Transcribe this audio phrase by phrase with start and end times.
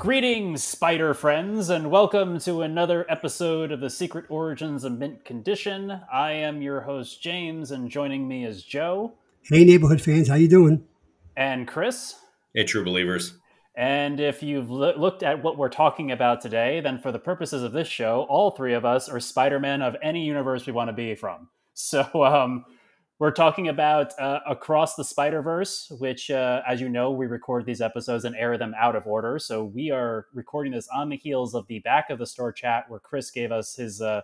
[0.00, 6.00] Greetings, spider friends, and welcome to another episode of the Secret Origins of Mint Condition.
[6.10, 9.12] I am your host James, and joining me is Joe.
[9.42, 10.84] Hey, neighborhood fans, how you doing?
[11.36, 12.14] And Chris.
[12.54, 13.34] Hey, true believers.
[13.76, 17.62] And if you've lo- looked at what we're talking about today, then for the purposes
[17.62, 20.94] of this show, all three of us are Spider-Man of any universe we want to
[20.94, 21.50] be from.
[21.74, 22.64] So, um,
[23.20, 27.66] we're talking about uh, Across the Spider Verse, which, uh, as you know, we record
[27.66, 29.38] these episodes and air them out of order.
[29.38, 32.86] So we are recording this on the heels of the back of the store chat,
[32.88, 34.22] where Chris gave us his uh,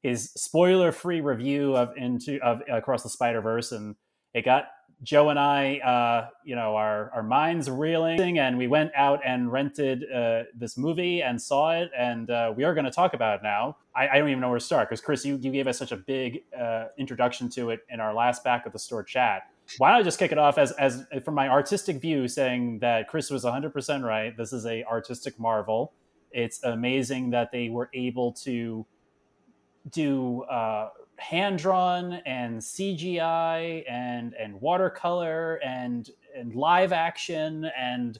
[0.00, 3.96] his spoiler free review of into of Across the Spider Verse, and
[4.32, 4.68] it got
[5.02, 9.52] Joe and I, uh, you know, our our minds reeling, and we went out and
[9.52, 13.40] rented uh, this movie and saw it, and uh, we are going to talk about
[13.40, 13.76] it now.
[13.94, 15.92] I, I, don't even know where to start because Chris, you, you gave us such
[15.92, 19.42] a big uh, introduction to it in our last back of the store chat.
[19.78, 23.06] Why don't I just kick it off as as from my artistic view, saying that
[23.08, 24.34] Chris was 100 percent right.
[24.34, 25.92] This is a artistic marvel.
[26.32, 28.86] It's amazing that they were able to
[29.90, 30.88] do uh,
[31.18, 38.18] hand drawn and CGI and and watercolor and and live action and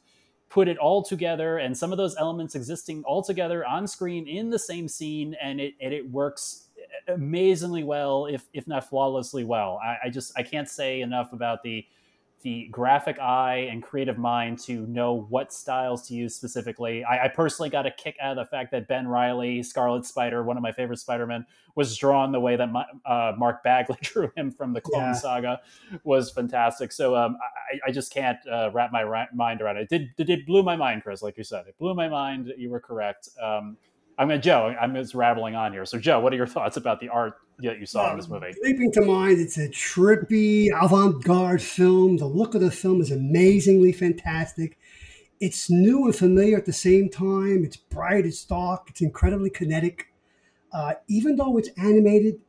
[0.48, 4.48] put it all together and some of those elements existing all together on screen in
[4.48, 6.68] the same scene and it and it works
[7.08, 9.80] amazingly well if if not flawlessly well.
[9.84, 11.84] I, I just i can't say enough about the
[12.46, 17.02] the graphic eye and creative mind to know what styles to use specifically.
[17.02, 20.44] I, I, personally got a kick out of the fact that Ben Riley, Scarlet Spider,
[20.44, 24.30] one of my favorite Spider-Men, was drawn the way that my, uh, Mark Bagley drew
[24.36, 25.12] him from the Clone yeah.
[25.14, 25.60] Saga
[26.04, 26.92] was fantastic.
[26.92, 27.36] So um,
[27.68, 29.88] I, I, just can't uh, wrap my ra- mind around it.
[29.90, 31.66] It did, it blew my mind, Chris, like you said.
[31.66, 32.54] It blew my mind.
[32.56, 33.28] You were correct.
[33.42, 33.76] Um,
[34.18, 34.72] I'm mean, Joe.
[34.80, 35.84] I'm just rattling on here.
[35.84, 38.54] So, Joe, what are your thoughts about the art that you saw in this movie?
[38.62, 42.18] Leaping to mind, it's a trippy, avant-garde film.
[42.18, 44.78] The look of the film is amazingly fantastic.
[45.40, 47.64] It's new and familiar at the same time.
[47.64, 50.08] It's bright, it's dark, it's incredibly kinetic.
[50.72, 52.40] Uh, even though it's animated,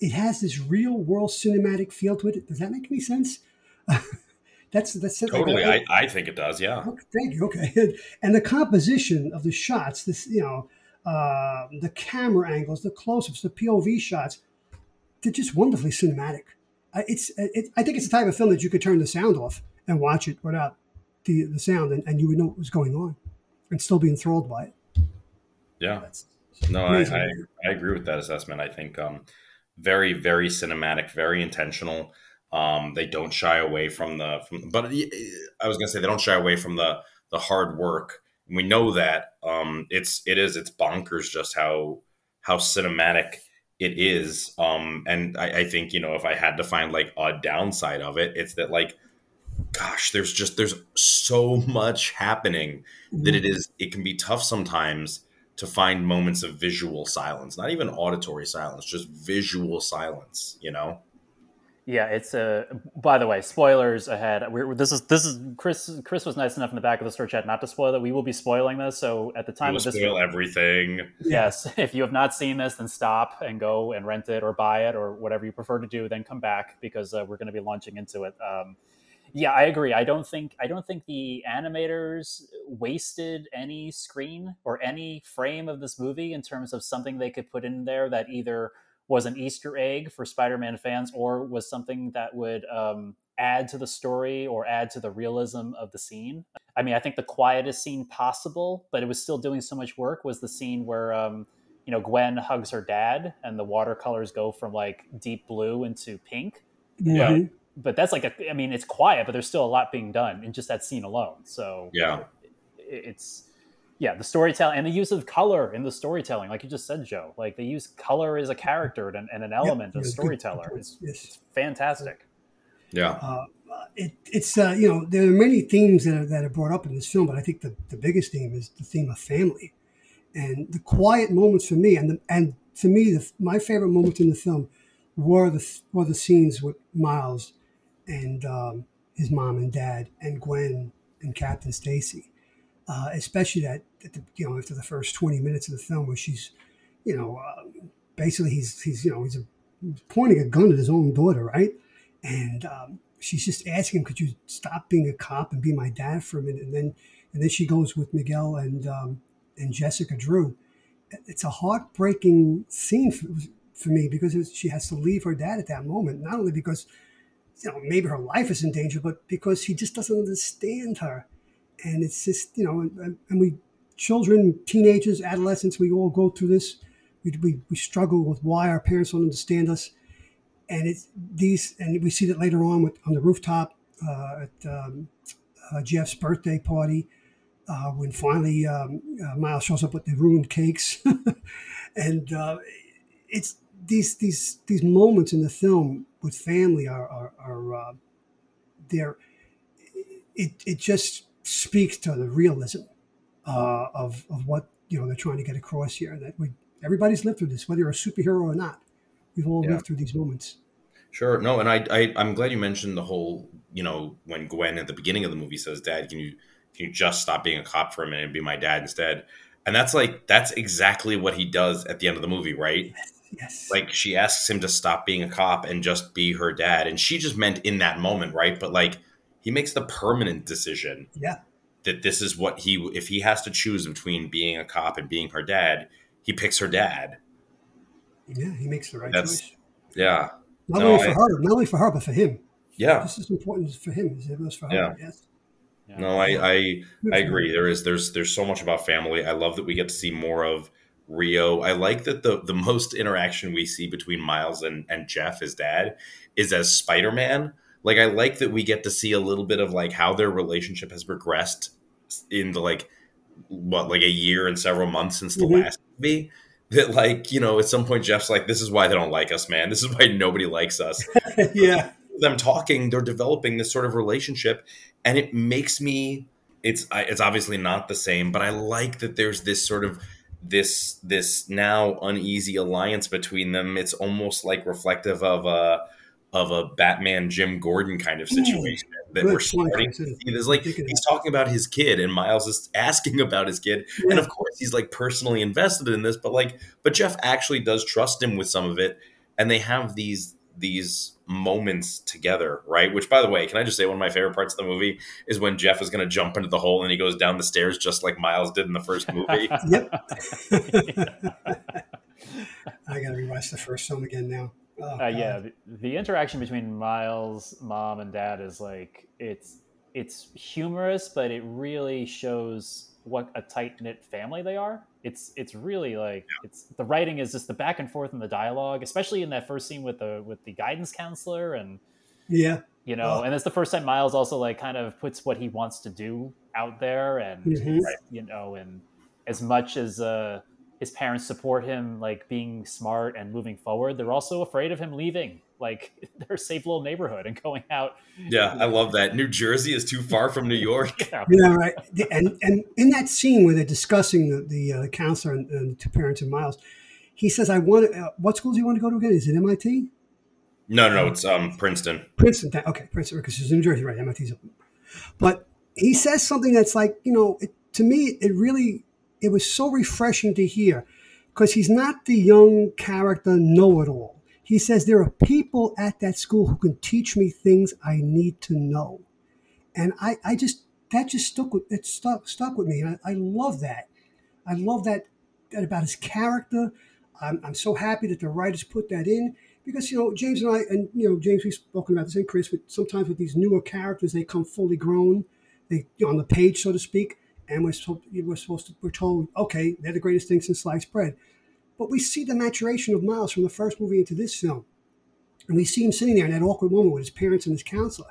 [0.00, 2.48] it has this real-world cinematic feel to it.
[2.48, 3.40] Does that make any sense?
[4.72, 5.64] that's that's totally.
[5.64, 6.60] I, I think it does.
[6.60, 6.84] Yeah.
[6.86, 7.44] Okay, thank you.
[7.46, 10.04] Okay, and the composition of the shots.
[10.04, 10.68] This you know
[11.04, 14.38] uh, the camera angles, the close-ups, the POV shots,
[15.22, 16.42] they're just wonderfully cinematic.
[16.92, 19.06] Uh, it's, it, I think it's the type of film that you could turn the
[19.06, 20.76] sound off and watch it without
[21.24, 23.16] the, the sound, and, and you would know what was going on,
[23.70, 24.74] and still be enthralled by it.
[25.78, 26.02] Yeah,
[26.68, 27.28] no, I, I,
[27.66, 28.60] I agree with that assessment.
[28.60, 29.24] I think um,
[29.78, 32.12] very very cinematic, very intentional.
[32.52, 36.20] Um, they don't shy away from the from, but I was gonna say they don't
[36.20, 37.00] shy away from the
[37.30, 38.20] the hard work
[38.50, 42.00] we know that um, it's it is it's bonkers just how
[42.42, 43.36] how cinematic
[43.80, 44.54] it is.
[44.58, 48.00] Um, and I, I think you know if I had to find like a downside
[48.00, 48.96] of it, it's that like
[49.72, 53.24] gosh, there's just there's so much happening mm-hmm.
[53.24, 55.20] that it is it can be tough sometimes
[55.56, 61.00] to find moments of visual silence, not even auditory silence, just visual silence, you know?
[61.90, 62.66] Yeah, it's a.
[62.94, 64.44] By the way, spoilers ahead.
[64.48, 65.90] We're, this is this is Chris.
[66.04, 68.00] Chris was nice enough in the back of the store chat not to spoil it.
[68.00, 68.96] We will be spoiling this.
[68.96, 71.00] So at the time of this, spoil everything.
[71.20, 74.52] Yes, if you have not seen this, then stop and go and rent it or
[74.52, 76.08] buy it or whatever you prefer to do.
[76.08, 78.36] Then come back because uh, we're going to be launching into it.
[78.40, 78.76] Um,
[79.32, 79.92] yeah, I agree.
[79.92, 85.80] I don't think I don't think the animators wasted any screen or any frame of
[85.80, 88.70] this movie in terms of something they could put in there that either
[89.10, 93.76] was an Easter egg for Spider-Man fans, or was something that would um, add to
[93.76, 96.44] the story or add to the realism of the scene.
[96.76, 99.98] I mean, I think the quietest scene possible, but it was still doing so much
[99.98, 101.44] work, was the scene where um,
[101.86, 106.16] you know Gwen hugs her dad, and the watercolors go from like deep blue into
[106.18, 106.62] pink.
[106.98, 107.40] Yeah.
[107.76, 110.44] But, that's like a, I mean, it's quiet, but there's still a lot being done
[110.44, 111.38] in just that scene alone.
[111.44, 112.24] So yeah,
[112.78, 113.49] it, it's
[114.00, 117.04] yeah, the storytelling and the use of color in the storytelling, like you just said,
[117.04, 117.34] Joe.
[117.36, 120.72] Like they use color as a character and, and an element of storyteller.
[120.74, 121.24] It's, yes.
[121.24, 122.26] it's, fantastic.
[122.92, 123.10] Yeah.
[123.10, 123.44] Uh,
[123.94, 126.86] it, it's uh, you know there are many themes that are, that are brought up
[126.86, 129.74] in this film, but I think the, the biggest theme is the theme of family,
[130.34, 134.18] and the quiet moments for me, and the, and to me, the, my favorite moments
[134.18, 134.70] in the film
[135.16, 137.52] were the were the scenes with Miles
[138.06, 142.29] and um, his mom and dad, and Gwen and Captain Stacy
[142.90, 146.16] uh, especially that the, you know after the first twenty minutes of the film where
[146.16, 146.50] she's,
[147.04, 147.62] you know, uh,
[148.16, 149.44] basically he's he's you know he's, a,
[149.80, 151.70] he's, pointing a gun at his own daughter, right?
[152.24, 155.88] And um, she's just asking him, "Could you stop being a cop and be my
[155.88, 156.94] dad for a minute?" And then
[157.32, 159.20] and then she goes with Miguel and um,
[159.56, 160.56] and Jessica Drew.
[161.26, 163.28] It's a heartbreaking scene for,
[163.72, 166.88] for me because she has to leave her dad at that moment, not only because
[167.62, 171.28] you know maybe her life is in danger, but because he just doesn't understand her
[171.84, 173.54] and it's just you know, and, and we
[174.00, 176.76] children, teenagers, adolescents, we all go through this.
[177.22, 179.90] We, we, we struggle with why our parents don't understand us.
[180.70, 183.74] And it's these, and we see that later on with on the rooftop
[184.08, 185.08] uh, at um,
[185.70, 187.08] uh, Jeff's birthday party
[187.68, 191.04] uh, when finally um, uh, Miles shows up with the ruined cakes,
[191.96, 192.58] and uh,
[193.28, 193.56] it's
[193.86, 197.92] these these these moments in the film with family are are, are uh,
[198.88, 199.16] there.
[200.34, 202.82] It it just speaks to the realism
[203.46, 206.18] uh, of of what you know they're trying to get across here.
[206.20, 206.52] That we
[206.84, 208.80] everybody's lived through this, whether you're a superhero or not.
[209.36, 209.72] We've all yeah.
[209.72, 210.56] lived through these moments.
[211.12, 211.40] Sure.
[211.40, 213.48] No, and I, I I'm glad you mentioned the whole.
[213.72, 216.32] You know, when Gwen at the beginning of the movie says, "Dad, can you
[216.74, 219.24] can you just stop being a cop for a minute and be my dad instead?"
[219.66, 222.92] And that's like that's exactly what he does at the end of the movie, right?
[222.96, 223.12] Yes.
[223.38, 223.68] yes.
[223.70, 226.98] Like she asks him to stop being a cop and just be her dad, and
[226.98, 228.58] she just meant in that moment, right?
[228.58, 228.98] But like
[229.40, 231.08] he makes the permanent decision.
[231.14, 231.38] Yeah
[231.84, 235.08] that this is what he if he has to choose between being a cop and
[235.08, 235.88] being her dad,
[236.22, 237.18] he picks her dad.
[238.28, 239.56] Yeah, he makes the right That's, choice.
[239.96, 240.28] Yeah.
[240.68, 242.38] Not no, only for I, her, not only for her, but for him.
[242.76, 243.02] Yeah.
[243.02, 244.74] This is important for him as it was for her.
[244.74, 244.94] Yeah.
[244.98, 245.26] Yes.
[245.88, 245.98] Yeah.
[245.98, 246.82] No, I, I
[247.12, 247.50] I agree.
[247.50, 249.24] There is there's there's so much about family.
[249.24, 250.70] I love that we get to see more of
[251.08, 251.62] Rio.
[251.62, 255.56] I like that the the most interaction we see between Miles and, and Jeff, his
[255.56, 255.96] dad,
[256.36, 259.60] is as Spider Man like I like that we get to see a little bit
[259.60, 261.70] of like how their relationship has progressed
[262.30, 262.88] in the like
[263.48, 265.62] what like a year and several months since the mm-hmm.
[265.62, 266.30] last movie.
[266.70, 269.32] That like you know at some point Jeff's like this is why they don't like
[269.32, 269.70] us, man.
[269.70, 271.04] This is why nobody likes us.
[271.54, 274.64] yeah, them talking, they're developing this sort of relationship,
[275.04, 276.28] and it makes me.
[276.62, 280.00] It's it's obviously not the same, but I like that there's this sort of
[280.42, 283.76] this this now uneasy alliance between them.
[283.76, 285.86] It's almost like reflective of a
[286.32, 290.16] of a Batman Jim Gordon kind of situation mm, that we're starting to see.
[290.26, 294.10] There's like he's talking about his kid, and Miles is asking about his kid, yeah.
[294.10, 297.84] and of course he's like personally invested in this, but like, but Jeff actually does
[297.84, 298.98] trust him with some of it,
[299.38, 302.92] and they have these these moments together, right?
[302.92, 304.64] Which, by the way, can I just say one of my favorite parts of the
[304.64, 307.38] movie is when Jeff is going to jump into the hole and he goes down
[307.38, 309.48] the stairs just like Miles did in the first movie.
[309.68, 309.88] yep.
[312.88, 314.52] I got to rewatch the first film again now.
[314.82, 319.58] Oh, uh, yeah, the, the, interaction between Miles' mom and dad is like it's
[319.94, 324.82] it's humorous, but it really shows what a tight knit family they are.
[325.02, 326.48] It's it's really like yeah.
[326.48, 329.46] it's the writing is just the back and forth in the dialogue, especially in that
[329.46, 331.78] first scene with the with the guidance counselor and
[332.28, 335.36] yeah, you know, and it's the first time Miles also like kind of puts what
[335.36, 337.78] he wants to do out there, and mm-hmm.
[338.10, 338.80] you know, and
[339.26, 340.40] as much as uh
[340.80, 344.92] his parents support him like being smart and moving forward they're also afraid of him
[344.92, 345.42] leaving.
[345.60, 345.92] Like
[346.26, 347.96] their safe little neighborhood and going out.
[348.18, 349.14] Yeah i love that.
[349.14, 351.10] New jersey is too far from new york.
[351.12, 351.24] Yeah.
[351.30, 351.74] yeah right
[352.10, 355.74] and and in that scene where they're discussing the, the uh, counselor and, and the
[355.76, 356.58] two parents and miles
[357.14, 359.12] he says i want uh, what school do you want to go to again?
[359.12, 359.64] Is it mit
[360.68, 362.04] no no, no it's um princeton.
[362.16, 364.32] Princeton okay princeton because it's new jersey right mit's
[365.18, 368.84] but he says something that's like you know it, to me it really
[369.20, 370.84] it was so refreshing to hear
[371.28, 374.20] because he's not the young character know it all.
[374.42, 378.40] He says there are people at that school who can teach me things I need
[378.42, 379.02] to know.
[379.76, 382.80] And I, I just, that just stuck with, it stuck, stuck with me.
[382.80, 383.88] And I, I love that.
[384.46, 385.04] I love that,
[385.52, 386.72] that about his character.
[387.20, 390.50] I'm, I'm so happy that the writers put that in because, you know, James and
[390.50, 393.36] I, and, you know, James, we've spoken about this and Chris, but sometimes with these
[393.36, 395.26] newer characters, they come fully grown,
[395.68, 397.18] they on the page, so to speak
[397.50, 400.60] and we're, supposed to, we're supposed to, we're told, okay, they're the greatest thing since
[400.60, 401.16] sliced bread.
[401.78, 404.64] But we see the maturation of Miles from the first movie into this film.
[405.48, 407.62] And we see him sitting there in that awkward moment with his parents and his
[407.62, 408.10] counselor.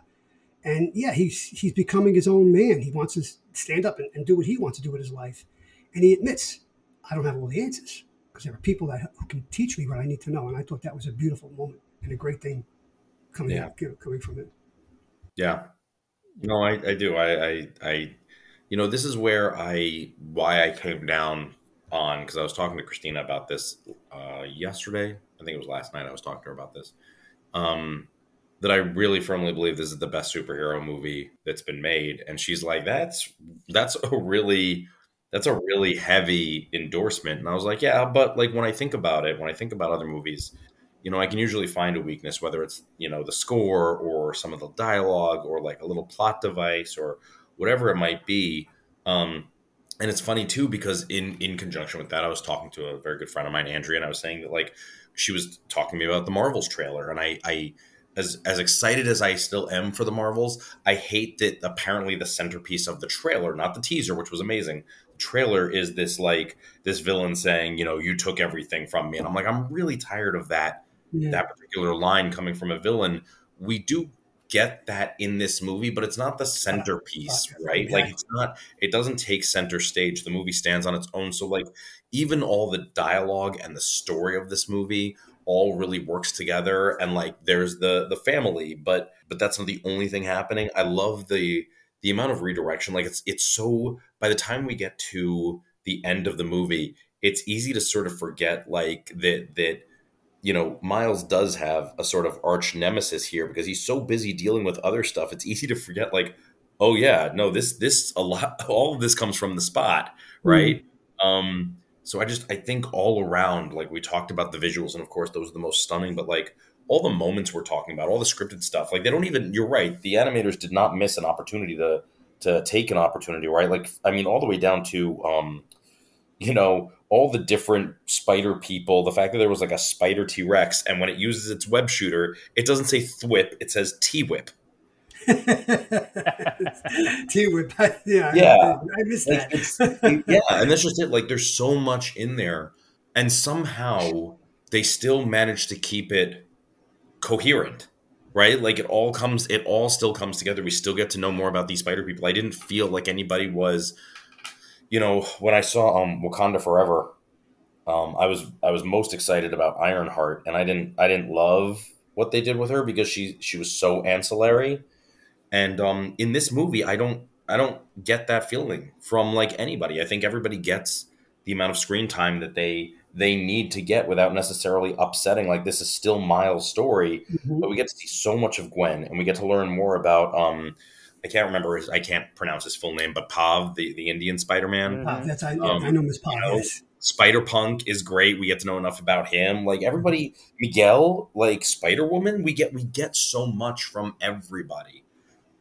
[0.63, 2.81] And yeah, he's he's becoming his own man.
[2.81, 5.11] He wants to stand up and, and do what he wants to do with his
[5.11, 5.45] life.
[5.93, 6.59] And he admits,
[7.09, 9.87] I don't have all the answers because there are people that who can teach me
[9.87, 10.49] what I need to know.
[10.49, 12.65] And I thought that was a beautiful moment and a great thing
[13.31, 13.65] coming yeah.
[13.65, 14.49] out, you know, coming from it.
[15.35, 15.63] Yeah.
[16.41, 17.15] No, I, I do.
[17.15, 18.15] I, I, I
[18.69, 21.55] you know, this is where I why I came down
[21.91, 23.77] on because I was talking to Christina about this
[24.11, 25.17] uh, yesterday.
[25.41, 26.05] I think it was last night.
[26.05, 26.93] I was talking to her about this.
[27.53, 28.07] Um,
[28.61, 32.39] that I really firmly believe this is the best superhero movie that's been made, and
[32.39, 33.33] she's like, "That's
[33.69, 34.87] that's a really
[35.31, 38.93] that's a really heavy endorsement." And I was like, "Yeah, but like when I think
[38.93, 40.55] about it, when I think about other movies."
[41.01, 44.33] You know, I can usually find a weakness, whether it's you know the score or
[44.33, 47.19] some of the dialogue or like a little plot device or
[47.59, 48.69] whatever it might be.
[49.05, 49.49] Um,
[49.99, 52.99] and it's funny too because in in conjunction with that, I was talking to a
[52.99, 54.73] very good friend of mine, Andrea, and I was saying that like
[55.13, 57.73] she was talking to me about the Marvels trailer, and I I
[58.15, 62.25] as as excited as I still am for the Marvels, I hate that apparently the
[62.25, 64.85] centerpiece of the trailer, not the teaser, which was amazing.
[65.11, 69.17] The trailer is this like this villain saying, you know, you took everything from me,
[69.17, 71.31] and I'm like, I'm really tired of that yeah.
[71.31, 73.23] that particular line coming from a villain.
[73.59, 74.09] We do
[74.49, 77.89] get that in this movie, but it's not the centerpiece, right?
[77.89, 80.23] Like it's not it doesn't take center stage.
[80.23, 81.31] The movie stands on its own.
[81.31, 81.67] So like
[82.11, 85.15] even all the dialogue and the story of this movie
[85.45, 89.81] all really works together and like there's the the family, but but that's not the
[89.85, 90.69] only thing happening.
[90.75, 91.65] I love the
[92.01, 96.03] the amount of redirection like it's it's so by the time we get to the
[96.03, 99.81] end of the movie, it's easy to sort of forget like that that
[100.41, 104.33] you know, Miles does have a sort of arch nemesis here because he's so busy
[104.33, 105.33] dealing with other stuff.
[105.33, 106.35] It's easy to forget, like,
[106.79, 110.83] oh yeah, no, this this a lot, all of this comes from the spot, right?
[111.21, 111.25] Mm.
[111.25, 115.03] Um, so I just I think all around, like we talked about the visuals, and
[115.03, 116.55] of course those are the most stunning, but like
[116.87, 119.53] all the moments we're talking about, all the scripted stuff, like they don't even.
[119.53, 122.03] You're right, the animators did not miss an opportunity to
[122.41, 123.69] to take an opportunity, right?
[123.69, 125.63] Like I mean, all the way down to um,
[126.39, 130.25] you know all the different spider people, the fact that there was like a spider
[130.25, 133.97] T Rex, and when it uses its web shooter, it doesn't say thwip, it says
[133.99, 134.51] T whip.
[137.29, 137.73] T whip,
[138.05, 140.23] yeah, yeah, I, I missed like, that.
[140.27, 141.09] yeah, and that's just it.
[141.09, 142.73] Like, there's so much in there,
[143.15, 144.37] and somehow
[144.71, 146.47] they still manage to keep it
[147.21, 147.87] coherent,
[148.33, 148.61] right?
[148.61, 150.61] Like, it all comes, it all still comes together.
[150.61, 152.27] We still get to know more about these spider people.
[152.27, 153.95] I didn't feel like anybody was
[154.89, 157.13] you know, when I saw um, Wakanda Forever,
[157.87, 161.85] um, I was I was most excited about Ironheart, and I didn't I didn't love
[162.13, 164.83] what they did with her because she she was so ancillary.
[165.51, 170.01] And um, in this movie, I don't I don't get that feeling from like anybody.
[170.01, 171.05] I think everybody gets
[171.45, 175.47] the amount of screen time that they they need to get without necessarily upsetting.
[175.47, 177.59] Like this is still Miles' story, mm-hmm.
[177.59, 179.95] but we get to see so much of Gwen, and we get to learn more
[179.95, 180.75] about um,
[181.23, 184.37] I can't remember his, I can't pronounce his full name, but Pav, the, the Indian
[184.37, 185.03] Spider Man.
[185.03, 186.33] Pav, that's I, um, I know Miss Pav.
[186.33, 186.61] You know,
[186.99, 188.39] Spider Punk is great.
[188.39, 189.65] We get to know enough about him.
[189.65, 195.03] Like everybody, Miguel, like Spider Woman, we get we get so much from everybody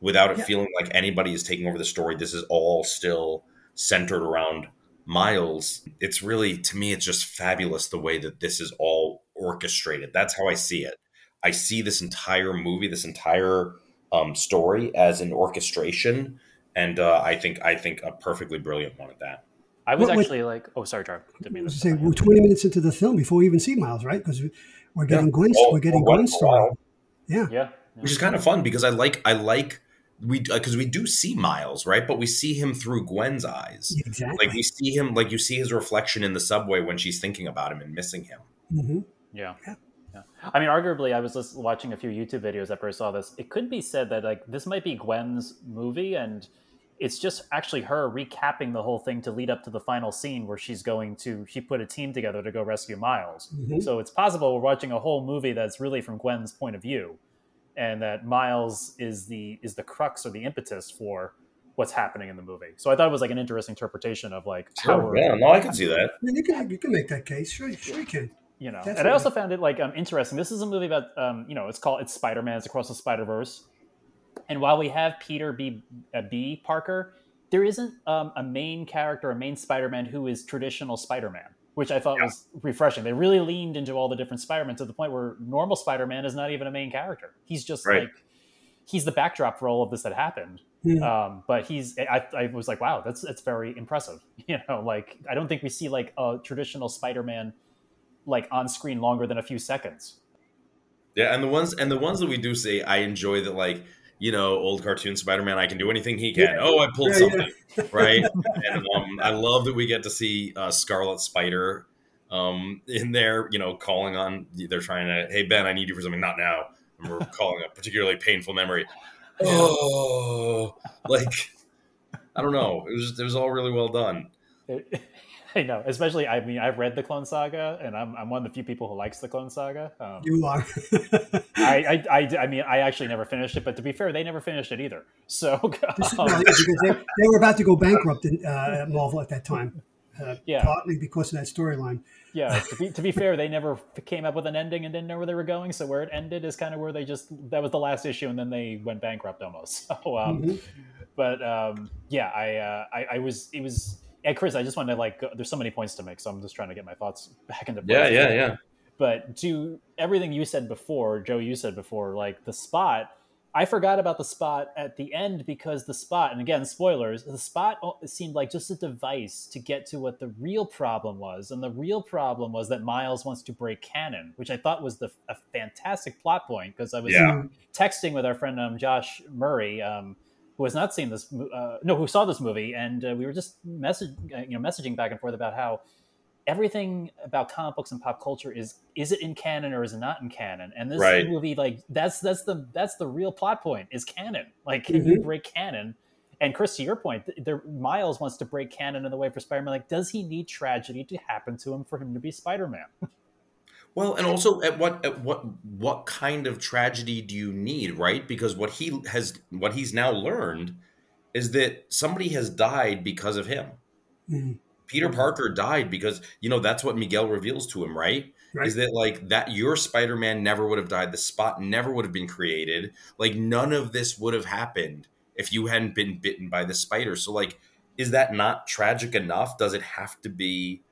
[0.01, 0.45] without it yeah.
[0.45, 2.17] feeling like anybody is taking over the story.
[2.17, 4.69] This is all still centered around
[5.07, 5.89] Miles.
[6.01, 10.11] It's really to me, it's just fabulous the way that this is all orchestrated.
[10.13, 10.97] That's how I see it.
[11.43, 13.75] I see this entire movie, this entire
[14.13, 16.41] um, story as an orchestration,
[16.75, 19.45] and uh, I think I think a perfectly brilliant one at that.
[19.87, 21.25] I was what, actually like, oh, sorry, Jar.
[21.69, 24.23] say we're twenty minutes into the film before we even see Miles, right?
[24.23, 24.43] Because
[24.95, 25.33] we're getting yeah.
[25.33, 26.71] Gwen's, well, we're getting Gwen's story.
[27.27, 27.37] Yeah.
[27.37, 29.81] yeah, yeah, which is kind of fun because I like I like
[30.25, 32.07] we because uh, we do see Miles, right?
[32.07, 33.95] But we see him through Gwen's eyes.
[34.05, 34.47] Exactly.
[34.47, 37.47] Like we see him, like you see his reflection in the subway when she's thinking
[37.47, 38.41] about him and missing him.
[38.73, 38.99] Mm-hmm.
[39.33, 39.55] Yeah.
[39.67, 39.75] yeah.
[40.43, 43.35] I mean, arguably, I was just watching a few YouTube videos after I saw this.
[43.39, 46.47] It could be said that like this might be Gwen's movie, and
[46.99, 50.47] it's just actually her recapping the whole thing to lead up to the final scene
[50.47, 53.53] where she's going to she put a team together to go rescue Miles.
[53.55, 53.81] Mm-hmm.
[53.81, 57.19] So it's possible we're watching a whole movie that's really from Gwen's point of view,
[57.77, 61.35] and that Miles is the is the crux or the impetus for
[61.75, 62.73] what's happening in the movie.
[62.77, 65.61] So I thought it was like an interesting interpretation of like sure, yeah, no, I
[65.61, 66.11] can see that.
[66.15, 67.51] I mean, you can you can make that case.
[67.51, 68.81] Sure, sure you can you know.
[68.85, 70.37] And i also found it like um, interesting.
[70.37, 72.95] This is a movie about um, you know it's called it's spider-man it's across the
[72.95, 73.65] spider-verse.
[74.49, 75.83] And while we have peter b,
[76.15, 77.15] uh, b parker
[77.51, 82.01] there isn't um, a main character a main spider-man who is traditional spider-man which i
[82.01, 82.25] thought yeah.
[82.25, 83.05] was refreshing.
[83.05, 86.25] They really leaned into all the different Spider Men to the point where normal spider-man
[86.25, 87.35] is not even a main character.
[87.45, 88.03] He's just right.
[88.03, 88.25] like
[88.85, 90.61] he's the backdrop for all of this that happened.
[90.83, 91.27] Yeah.
[91.27, 94.21] um, but he's I, I was like wow that's that's very impressive.
[94.49, 97.53] You know like i don't think we see like a traditional spider-man
[98.29, 100.21] like on screen longer than a few seconds.
[101.15, 103.83] Yeah, and the ones and the ones that we do say, I enjoy that like
[104.19, 105.59] you know old cartoon Spider-Man.
[105.59, 106.45] I can do anything he can.
[106.45, 106.59] Yeah.
[106.61, 107.85] Oh, I pulled yeah, something yeah.
[107.93, 108.25] right,
[108.71, 111.87] and um, I love that we get to see uh, Scarlet Spider
[112.31, 113.49] um, in there.
[113.51, 115.33] You know, calling on they're trying to.
[115.33, 116.21] Hey Ben, I need you for something.
[116.21, 116.69] Not now.
[117.01, 118.87] And we're calling a particularly painful memory.
[119.41, 120.77] Oh,
[121.09, 121.51] like
[122.37, 122.87] I don't know.
[122.89, 124.31] It was it was all really well done.
[125.59, 126.29] I know, especially.
[126.29, 128.89] I mean, I've read the Clone Saga, and I'm, I'm one of the few people
[128.89, 129.91] who likes the Clone Saga.
[129.99, 130.65] Um, you are.
[131.57, 134.23] I, I, I, I, mean, I actually never finished it, but to be fair, they
[134.23, 135.05] never finished it either.
[135.27, 135.73] So um,
[136.27, 139.83] no, they, they, were about to go bankrupt in, uh, at Marvel at that time.
[140.25, 142.01] Uh, yeah, partly because of that storyline.
[142.33, 145.09] Yeah, to be, to be fair, they never came up with an ending and didn't
[145.09, 145.73] know where they were going.
[145.73, 148.29] So where it ended is kind of where they just that was the last issue,
[148.29, 149.91] and then they went bankrupt almost.
[150.05, 150.57] So, um, mm-hmm.
[151.17, 154.95] but um, yeah, I, uh, I, I was it was yeah, Chris, I just wanted
[154.95, 156.85] to like, go, there's so many points to make, so I'm just trying to get
[156.85, 157.97] my thoughts back into place.
[157.97, 158.57] Yeah, yeah, yeah.
[158.99, 163.11] But to everything you said before, Joe, you said before, like the spot
[163.55, 167.39] I forgot about the spot at the end because the spot, and again, spoilers, the
[167.39, 171.51] spot seemed like just a device to get to what the real problem was.
[171.51, 174.99] And the real problem was that Miles wants to break canon, which I thought was
[174.99, 177.43] the, a fantastic plot point because I was yeah.
[177.73, 180.15] texting with our friend um, Josh Murray, um,
[180.59, 183.33] who has not seen this, uh, no, who saw this movie, and uh, we were
[183.33, 185.81] just message, uh, you know, messaging back and forth about how
[186.49, 189.99] everything about comic books and pop culture is is it in canon or is it
[189.99, 190.73] not in canon?
[190.77, 191.29] And this right.
[191.29, 194.47] movie like that's that's the that's the real plot point is canon.
[194.67, 195.11] Like can mm-hmm.
[195.11, 195.95] you break canon?
[196.41, 199.41] And chris to your point there miles wants to break canon in the way for
[199.41, 199.73] spider-man.
[199.73, 202.87] Like does he need tragedy to happen to him for him to be spider-man
[203.99, 208.27] well and also at what at what what kind of tragedy do you need right
[208.29, 210.75] because what he has what he's now learned
[211.35, 213.67] is that somebody has died because of him
[214.31, 214.53] mm-hmm
[214.89, 218.33] Peter Parker died because you know that's what Miguel reveals to him, right?
[218.55, 218.67] right?
[218.67, 222.13] Is that like that your Spider-Man never would have died, the spot never would have
[222.13, 222.93] been created.
[223.19, 227.15] Like none of this would have happened if you hadn't been bitten by the spider.
[227.15, 227.61] So like
[227.97, 229.59] is that not tragic enough?
[229.59, 230.83] Does it have to be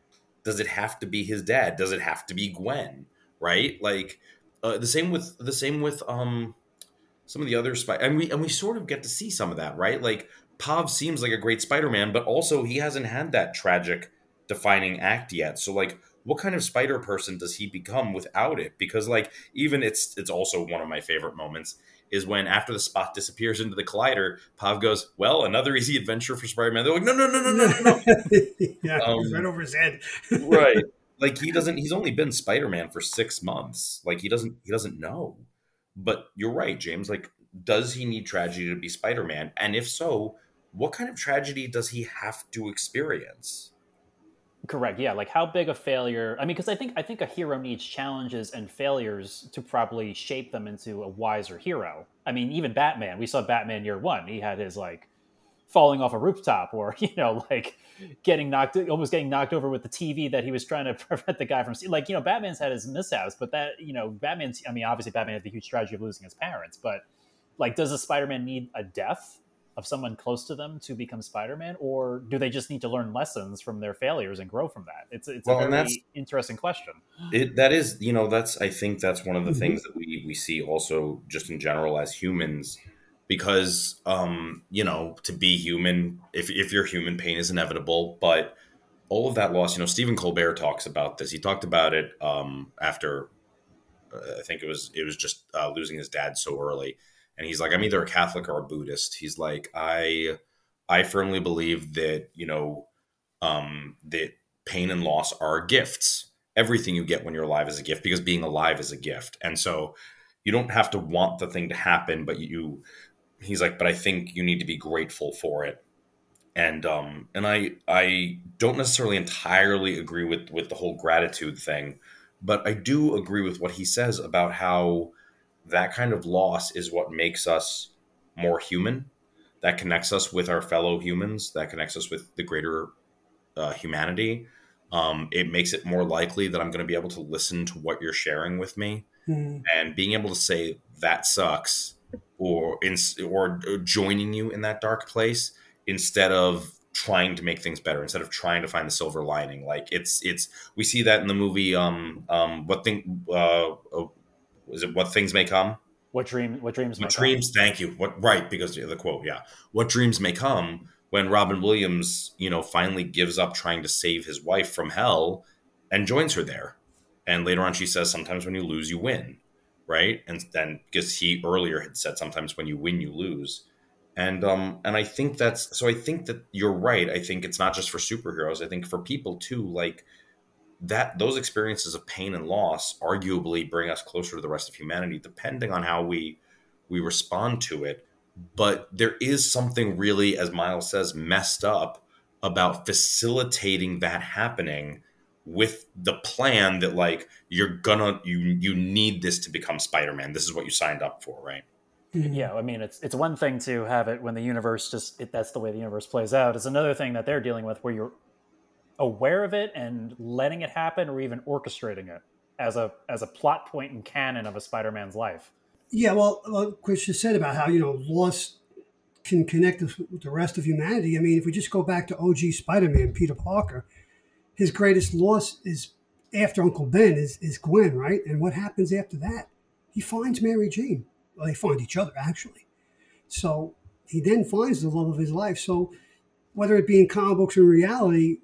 [0.47, 1.75] does it have to be his dad?
[1.75, 3.07] Does it have to be Gwen?
[3.41, 3.83] Right?
[3.83, 4.21] Like
[4.63, 6.55] uh, the same with the same with um
[7.27, 9.51] some of the other spider and we and we sort of get to see some
[9.51, 10.01] of that, right?
[10.01, 14.11] Like Pav seems like a great Spider-Man, but also he hasn't had that tragic
[14.47, 15.59] defining act yet.
[15.59, 18.79] So like what kind of spider person does he become without it?
[18.79, 21.75] Because like even it's it's also one of my favorite moments
[22.11, 26.37] is when after the spot disappears into the collider, Pav goes, "Well, another easy adventure
[26.37, 28.01] for Spider-Man." They're like, "No, no, no, no, no, no,
[28.83, 30.01] yeah, um, right over his head.
[30.43, 30.85] right.
[31.21, 31.79] Like he doesn't.
[31.79, 34.03] He's only been Spider-Man for six months.
[34.05, 34.57] Like he doesn't.
[34.65, 35.39] He doesn't know.
[35.97, 37.09] But you're right, James.
[37.09, 37.31] Like,
[37.65, 39.53] does he need tragedy to be Spider-Man?
[39.57, 40.37] And if so,
[40.73, 43.73] what kind of tragedy does he have to experience?
[44.67, 44.99] Correct.
[44.99, 45.13] Yeah.
[45.13, 46.37] Like how big a failure?
[46.41, 50.15] I mean, because I think I think a hero needs challenges and failures to probably
[50.15, 52.07] shape them into a wiser hero.
[52.25, 53.19] I mean, even Batman.
[53.19, 54.27] We saw Batman Year One.
[54.27, 55.09] He had his like
[55.69, 57.77] falling off a rooftop, or you know, like
[58.23, 61.39] getting knocked, almost getting knocked over with the TV that he was trying to prevent
[61.39, 61.93] the guy from seeing.
[61.93, 64.63] Like you know, Batman's had his mishaps, but that you know, Batman's.
[64.69, 67.03] I mean, obviously, Batman had the huge tragedy of losing his parents, but
[67.59, 69.41] like, does a Spider-Man need a death?
[69.77, 73.13] Of someone close to them to become Spider-Man, or do they just need to learn
[73.13, 75.07] lessons from their failures and grow from that?
[75.11, 76.95] It's it's well, a very interesting question.
[77.33, 79.61] It that is, you know, that's I think that's one of the mm-hmm.
[79.61, 82.79] things that we we see also just in general as humans,
[83.29, 88.57] because um, you know, to be human, if if you're human, pain is inevitable, but
[89.09, 91.31] all of that loss, you know, Stephen Colbert talks about this.
[91.31, 93.29] He talked about it um, after
[94.13, 96.97] uh, I think it was it was just uh, losing his dad so early
[97.39, 99.17] and he's like i'm either a catholic or a buddhist.
[99.17, 100.37] He's like i
[100.89, 102.87] i firmly believe that you know
[103.43, 104.33] um that
[104.65, 106.31] pain and loss are gifts.
[106.57, 109.37] Everything you get when you're alive is a gift because being alive is a gift.
[109.43, 109.95] And so
[110.43, 112.83] you don't have to want the thing to happen but you
[113.41, 115.85] he's like but i think you need to be grateful for it.
[116.55, 121.99] And um and i i don't necessarily entirely agree with with the whole gratitude thing
[122.41, 125.11] but i do agree with what he says about how
[125.69, 127.91] that kind of loss is what makes us
[128.37, 129.07] more human.
[129.63, 131.53] That connects us with our fellow humans.
[131.53, 132.89] That connects us with the greater
[133.57, 134.47] uh, humanity.
[134.93, 137.79] Um, it makes it more likely that I'm going to be able to listen to
[137.79, 139.63] what you're sharing with me, mm.
[139.75, 141.95] and being able to say that sucks,
[142.39, 145.53] or in, or joining you in that dark place
[145.87, 149.67] instead of trying to make things better instead of trying to find the silver lining
[149.67, 154.07] like it's it's we see that in the movie um um what thing uh, uh
[154.71, 155.77] is it what things may come?
[156.13, 156.61] What dream?
[156.61, 156.99] What dreams?
[156.99, 157.51] What dreams?
[157.55, 157.63] Come.
[157.63, 157.89] Thank you.
[157.99, 158.49] What right?
[158.49, 159.41] Because the quote, yeah.
[159.73, 164.25] What dreams may come when Robin Williams, you know, finally gives up trying to save
[164.25, 165.45] his wife from hell
[165.91, 166.77] and joins her there.
[167.27, 169.39] And later on, she says, "Sometimes when you lose, you win."
[169.87, 170.23] Right?
[170.27, 173.65] And then because he earlier had said, "Sometimes when you win, you lose."
[174.17, 175.87] And um and I think that's so.
[175.89, 177.11] I think that you're right.
[177.11, 178.65] I think it's not just for superheroes.
[178.65, 179.67] I think for people too.
[179.67, 180.05] Like
[180.81, 184.75] that those experiences of pain and loss arguably bring us closer to the rest of
[184.75, 186.39] humanity depending on how we
[186.89, 188.07] we respond to it.
[188.55, 192.05] But there is something really as miles says messed up
[192.43, 195.03] about facilitating that happening
[195.47, 200.33] with the plan that like you're gonna you you need this to become spider-man.
[200.33, 201.63] This is what you signed up for right?
[202.15, 202.35] Mm-hmm.
[202.35, 205.33] Yeah i mean it's it's one thing to have it when the universe just it,
[205.33, 206.55] that's the way the universe plays out.
[206.55, 208.13] It's another thing that they're dealing with where you're
[208.99, 212.23] aware of it and letting it happen or even orchestrating it
[212.59, 215.53] as a as a plot point in canon of a Spider-Man's life.
[215.91, 218.57] Yeah, well, Chris just said about how you know loss
[219.25, 221.17] can connect us with the rest of humanity.
[221.17, 223.85] I mean, if we just go back to OG Spider-Man, Peter Parker,
[224.55, 225.91] his greatest loss is
[226.35, 228.21] after Uncle Ben is is Gwen, right?
[228.27, 229.49] And what happens after that?
[229.93, 231.07] He finds Mary Jane.
[231.37, 232.67] Well, they find each other actually.
[233.29, 233.75] So
[234.07, 235.59] he then finds the love of his life.
[235.59, 235.93] So
[236.55, 238.39] whether it be in comic books or reality,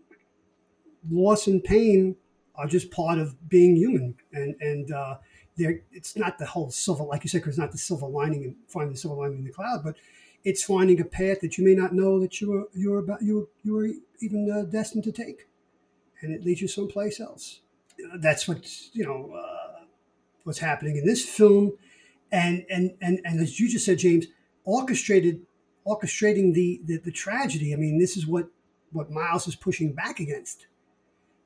[1.10, 2.16] loss and pain
[2.54, 4.14] are just part of being human.
[4.32, 5.16] And and uh,
[5.56, 8.44] there, it's not the whole silver, like you said, because it's not the silver lining
[8.44, 9.96] and finding the silver lining in the cloud, but
[10.44, 13.22] it's finding a path that you may not know that you were you were about
[13.22, 13.88] you were, you were
[14.20, 15.48] even uh, destined to take,
[16.20, 17.60] and it leads you someplace else.
[18.16, 19.32] That's what you know.
[19.34, 19.62] Uh,
[20.44, 21.72] what's happening in this film,
[22.30, 24.26] and and and and as you just said, James,
[24.64, 25.42] orchestrated
[25.86, 27.72] orchestrating the, the, the tragedy.
[27.72, 28.48] I mean, this is what
[28.92, 30.66] what Miles is pushing back against,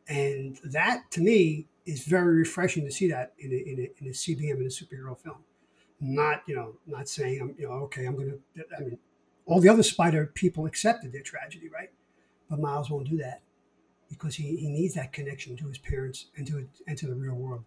[0.08, 4.08] and that to me is very refreshing to see that in a, in a, in
[4.08, 5.36] a CBM in a superhero film.
[6.00, 8.36] Not you know not saying I'm you know okay I'm gonna
[8.76, 8.98] I mean
[9.46, 11.90] all the other Spider people accepted their tragedy right,
[12.50, 13.40] but Miles won't do that
[14.08, 17.34] because he, he needs that connection to his parents and to and to the real
[17.34, 17.64] world.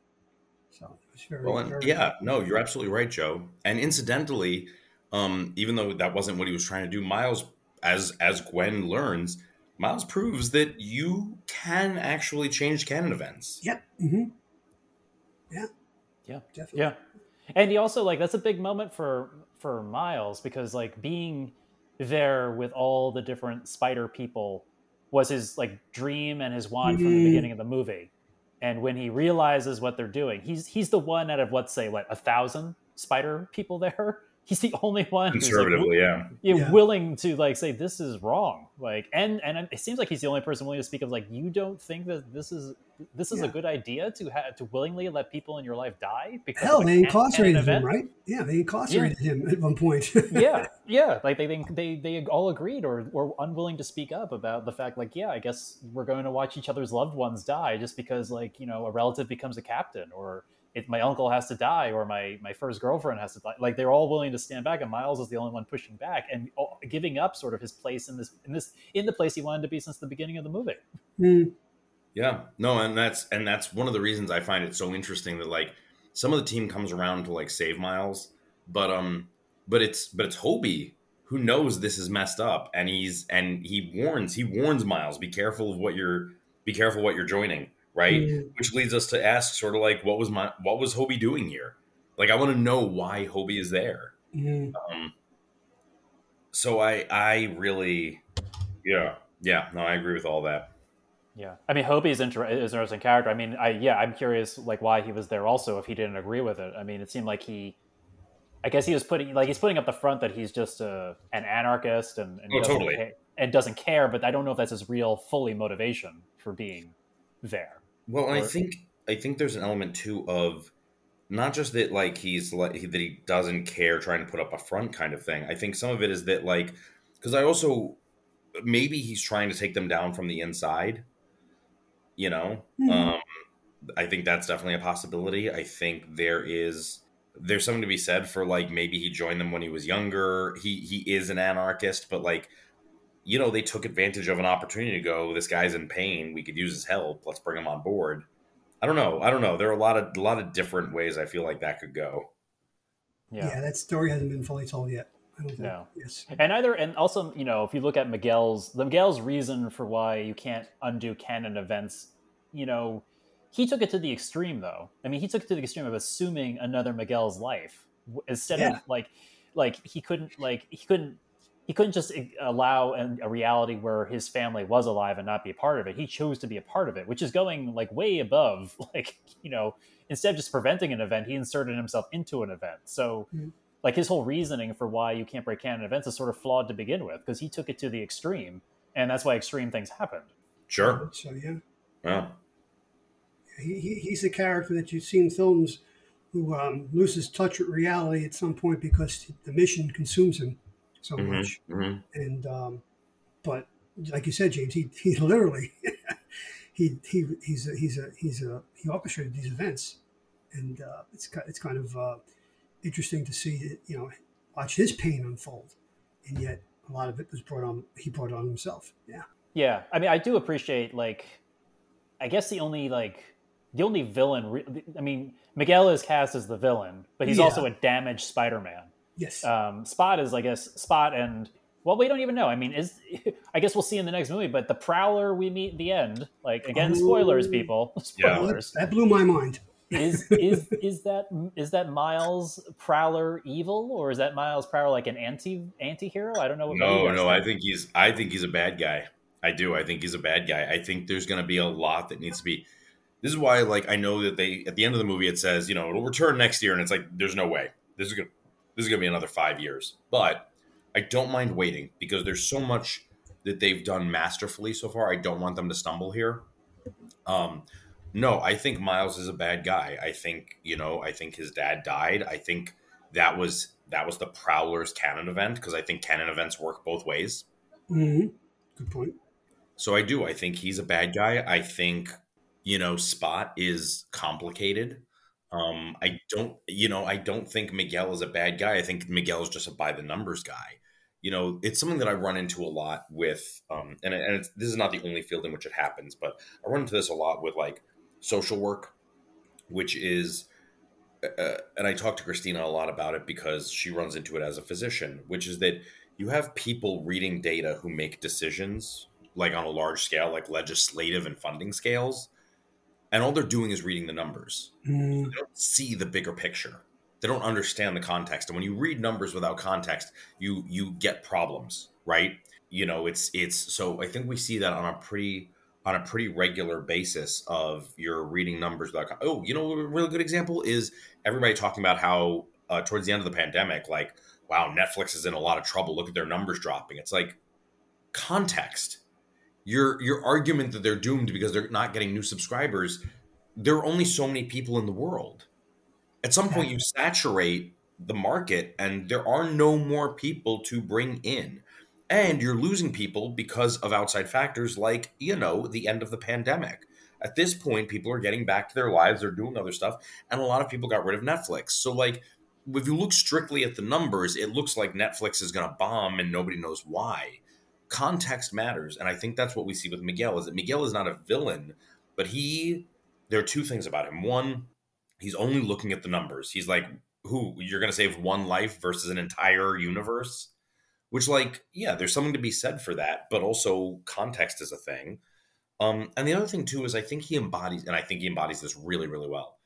[0.70, 3.44] So it's very well, and very yeah, no, you're absolutely right, Joe.
[3.66, 4.68] And incidentally,
[5.12, 7.46] um, even though that wasn't what he was trying to do, Miles,
[7.82, 9.38] as as Gwen learns,
[9.80, 13.60] Miles proves that you can actually change canon events.
[13.64, 13.84] Yep.
[14.02, 14.24] Mm-hmm.
[15.52, 15.66] Yeah.
[16.28, 16.40] Yeah.
[16.54, 16.80] Definitely.
[16.80, 16.94] Yeah.
[17.56, 21.52] And he also like that's a big moment for for Miles because like being
[21.98, 24.66] there with all the different spider people
[25.12, 27.24] was his like dream and his want from the Mhm.
[27.26, 28.12] beginning of the movie.
[28.62, 31.88] And when he realizes what they're doing, he's he's the one out of let's say
[31.90, 34.20] what a thousand spider people there.
[34.50, 36.28] He's the only one who's like, Conservatively, yeah.
[36.42, 36.72] yeah, Yeah.
[36.72, 40.28] willing to like say this is wrong like and and it seems like he's the
[40.28, 42.74] only person willing to speak of like you don't think that this is
[43.16, 46.40] this is a good idea to have to willingly let people in your life die
[46.46, 48.06] because Hell, of a they can- incarcerated canon him, right?
[48.26, 50.14] Yeah, they incarcerated him at one point.
[50.32, 54.32] yeah yeah like they, they they they all agreed or were unwilling to speak up
[54.32, 57.44] about the fact like yeah i guess we're going to watch each other's loved ones
[57.44, 60.44] die just because like you know a relative becomes a captain or
[60.80, 63.76] it, my uncle has to die or my my first girlfriend has to die like
[63.78, 66.50] they're all willing to stand back and miles is the only one pushing back and
[66.58, 69.42] uh, giving up sort of his place in this in this in the place he
[69.42, 70.74] wanted to be since the beginning of the movie.
[71.20, 71.52] Mm,
[72.14, 75.38] Yeah, no, and that's and that's one of the reasons I find it so interesting
[75.40, 75.74] that like
[76.14, 78.30] some of the team comes around to like save Miles,
[78.68, 79.30] but um,
[79.68, 80.94] but it's but it's Hobie
[81.30, 85.28] who knows this is messed up, and he's and he warns he warns Miles, be
[85.28, 86.32] careful of what you're
[86.66, 88.22] be careful what you're joining, right?
[88.22, 88.50] Mm.
[88.58, 91.48] Which leads us to ask sort of like what was my what was Hobie doing
[91.48, 91.76] here?
[92.18, 94.14] Like I want to know why Hobie is there.
[94.36, 94.72] mm.
[94.92, 95.14] Um,
[96.52, 98.22] so I I really
[98.86, 100.72] yeah yeah no I agree with all that.
[101.36, 104.14] yeah i mean Hobie hobie's inter- is an interesting character i mean i yeah i'm
[104.14, 107.00] curious like why he was there also if he didn't agree with it i mean
[107.02, 107.78] it seemed like he
[108.64, 111.16] i guess he was putting like he's putting up the front that he's just a,
[111.32, 112.96] an anarchist and, and Oh, doesn't totally.
[112.98, 116.52] ca- and doesn't care but i don't know if that's his real fully motivation for
[116.52, 116.94] being
[117.44, 117.79] there
[118.10, 118.76] Well, and I think
[119.08, 120.72] I think there's an element too of
[121.30, 124.58] not just that like he's like that he doesn't care trying to put up a
[124.60, 125.46] front kind of thing.
[125.46, 126.76] I think some of it is that like
[127.16, 127.98] because I also
[128.64, 131.06] maybe he's trying to take them down from the inside.
[132.16, 132.90] You know, Mhm.
[132.92, 133.20] um,
[133.98, 135.52] I think that's definitely a possibility.
[135.52, 137.04] I think there is
[137.36, 140.56] there's something to be said for like maybe he joined them when he was younger.
[140.64, 142.50] He he is an anarchist, but like
[143.30, 145.34] you know they took advantage of an opportunity to go.
[145.36, 146.34] This guy's in pain.
[146.34, 147.24] We could use his help.
[147.28, 148.24] Let's bring him on board.
[148.82, 149.22] I don't know.
[149.22, 149.56] I don't know.
[149.56, 151.94] There are a lot of a lot of different ways I feel like that could
[151.94, 152.32] go.
[153.32, 153.48] Yeah.
[153.48, 155.10] yeah, that story hasn't been fully told yet.
[155.38, 155.60] I don't think.
[155.60, 155.88] No.
[155.96, 156.26] Yes.
[156.40, 159.86] and either and also you know if you look at miguel's the miguel's reason for
[159.86, 162.08] why you can't undo canon events
[162.52, 163.04] you know
[163.52, 165.86] he took it to the extreme though i mean he took it to the extreme
[165.86, 167.86] of assuming another miguel's life
[168.28, 168.72] instead Yeah.
[168.78, 169.08] of like
[169.56, 171.18] like he couldn't like he couldn't
[171.70, 175.52] he couldn't just eh, allow a reality where his family was alive and not be
[175.52, 175.96] a part of it.
[175.96, 179.20] He chose to be a part of it which is going like way above like
[179.44, 179.76] you know
[180.10, 182.80] instead of just preventing an event he inserted himself into an event.
[182.86, 183.52] So Mhm.
[183.84, 186.68] like his whole reasoning for why you can't break canon events is sort of flawed
[186.70, 188.64] to begin with because he took it to the extreme
[188.96, 190.34] and that's why extreme things happened.
[190.66, 191.10] Sure.
[191.14, 191.58] So yeah,
[192.04, 192.32] Well,
[193.60, 195.80] he, he, he's a character that you've seen films
[196.32, 200.58] who um, loses touch with reality at some point because the mission consumes him
[201.02, 201.62] so mhm, much.
[201.70, 202.04] mhm.
[202.14, 202.82] And um,
[203.44, 203.68] but
[204.12, 205.72] like you said, James, he, he literally
[206.74, 209.98] he he he's a, he's a he's a he orchestrated these events,
[210.54, 212.16] and uh, it's it's kind of uh,
[212.84, 214.10] interesting to see you know
[214.56, 215.74] watch his pain unfold,
[216.28, 218.94] and yet a lot of it was brought on he brought on himself.
[219.08, 219.22] Yeah.
[219.54, 221.26] yeah i mean i do appreciate like
[222.22, 223.24] i guess the only like
[223.74, 224.66] the only villain re-
[224.98, 227.44] i mean miguel is cast as the villain but he's Yeah.
[227.46, 228.84] also a damaged spider-man
[229.20, 229.44] Yes.
[229.44, 231.50] um, spot is i guess spot and
[231.84, 232.48] well, we don't even know.
[232.48, 233.00] I mean, is
[233.54, 235.92] I guess we'll see in the next movie, but the Prowler we meet at the
[235.92, 238.74] end, like again, spoilers, people, spoilers.
[238.76, 238.86] Yeah.
[238.86, 239.60] That blew my mind.
[239.90, 245.08] is is is that is that Miles Prowler evil, or is that Miles Prowler like
[245.08, 246.38] an anti anti hero?
[246.38, 246.68] I don't know.
[246.68, 246.86] What to do.
[246.86, 249.08] No, no, I think he's I think he's a bad guy.
[249.42, 249.76] I do.
[249.76, 250.66] I think he's a bad guy.
[250.66, 252.66] I think there's going to be a lot that needs to be.
[253.22, 255.40] This is why, like, I know that they at the end of the movie it
[255.40, 257.70] says, you know, it'll return next year, and it's like, there's no way.
[257.98, 258.30] This is gonna
[258.80, 259.98] this is gonna be another five years.
[260.10, 260.50] But
[260.96, 263.06] I don't mind waiting because there's so much
[263.44, 265.12] that they've done masterfully so far.
[265.12, 266.44] I don't want them to stumble here.
[267.28, 267.64] Um,
[268.14, 269.98] no, I think Miles is a bad guy.
[270.02, 272.24] I think you know, I think his dad died.
[272.24, 272.74] I think
[273.12, 277.06] that was that was the Prowlers canon event because I think canon events work both
[277.06, 277.44] ways.
[277.92, 278.28] Mm-hmm.
[278.78, 279.14] Good point.
[279.76, 280.24] So I do.
[280.24, 281.44] I think he's a bad guy.
[281.46, 282.14] I think
[282.64, 285.02] you know Spot is complicated.
[285.52, 288.76] Um, I don't, you know, I don't think Miguel is a bad guy.
[288.76, 290.80] I think Miguel is just a by the numbers guy.
[291.22, 294.70] You know, it's something that I run into a lot with, um, and, and this
[294.70, 297.14] is not the only field in which it happens, but I run into this a
[297.14, 297.82] lot with like
[298.20, 298.94] social work,
[299.70, 300.46] which is,
[301.24, 304.38] uh, uh, and I talk to Christina a lot about it because she runs into
[304.38, 305.82] it as a physician, which is that
[306.18, 311.26] you have people reading data who make decisions like on a large scale, like legislative
[311.26, 312.30] and funding scales,
[313.12, 314.72] and all they're doing is reading the numbers.
[314.88, 315.26] Mm.
[315.26, 316.82] They don't see the bigger picture.
[317.22, 318.50] They don't understand the context.
[318.50, 322.38] And when you read numbers without context, you you get problems, right?
[322.70, 325.52] You know, it's it's so I think we see that on a pretty
[325.86, 329.18] on a pretty regular basis of you're reading numbers without.
[329.22, 330.92] Oh, you know, a really good example is
[331.26, 334.14] everybody talking about how uh, towards the end of the pandemic, like,
[334.50, 335.96] wow, Netflix is in a lot of trouble.
[335.96, 336.98] Look at their numbers dropping.
[336.98, 337.36] It's like
[338.14, 339.00] context.
[339.70, 343.06] Your your argument that they're doomed because they're not getting new subscribers.
[343.56, 345.46] There are only so many people in the world.
[346.24, 351.20] At some point, you saturate the market, and there are no more people to bring
[351.24, 351.62] in
[352.10, 356.18] and you're losing people because of outside factors like you know the end of the
[356.18, 356.88] pandemic
[357.22, 359.96] at this point people are getting back to their lives they're doing other stuff
[360.32, 362.24] and a lot of people got rid of netflix so like
[362.74, 366.20] if you look strictly at the numbers it looks like netflix is going to bomb
[366.20, 367.40] and nobody knows why
[367.90, 370.94] context matters and i think that's what we see with miguel is that miguel is
[370.94, 371.74] not a villain
[372.20, 372.86] but he
[373.30, 374.22] there are two things about him.
[374.22, 374.66] One
[375.20, 376.52] he's only looking at the numbers.
[376.52, 376.86] He's like
[377.24, 380.50] who you're going to save one life versus an entire universe?
[381.12, 384.78] Which like yeah there's something to be said for that but also context is a
[384.78, 385.20] thing.
[385.80, 388.28] Um and the other thing too is i think he embodies and i think he
[388.28, 389.60] embodies this really really well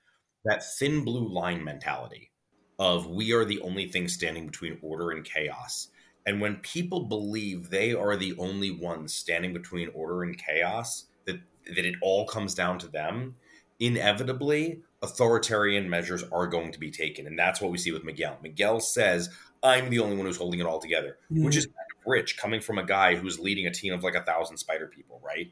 [0.45, 2.31] that thin blue line mentality
[2.77, 5.87] of we are the only thing standing between order and chaos
[6.25, 11.39] and when people believe they are the only ones standing between order and chaos that
[11.75, 13.35] that it all comes down to them
[13.79, 18.37] inevitably authoritarian measures are going to be taken and that's what we see with miguel
[18.41, 19.29] miguel says
[19.63, 21.43] I'm the only one who's holding it all together, mm.
[21.43, 24.15] which is kind of rich coming from a guy who's leading a team of like
[24.15, 25.51] a thousand spider people, right?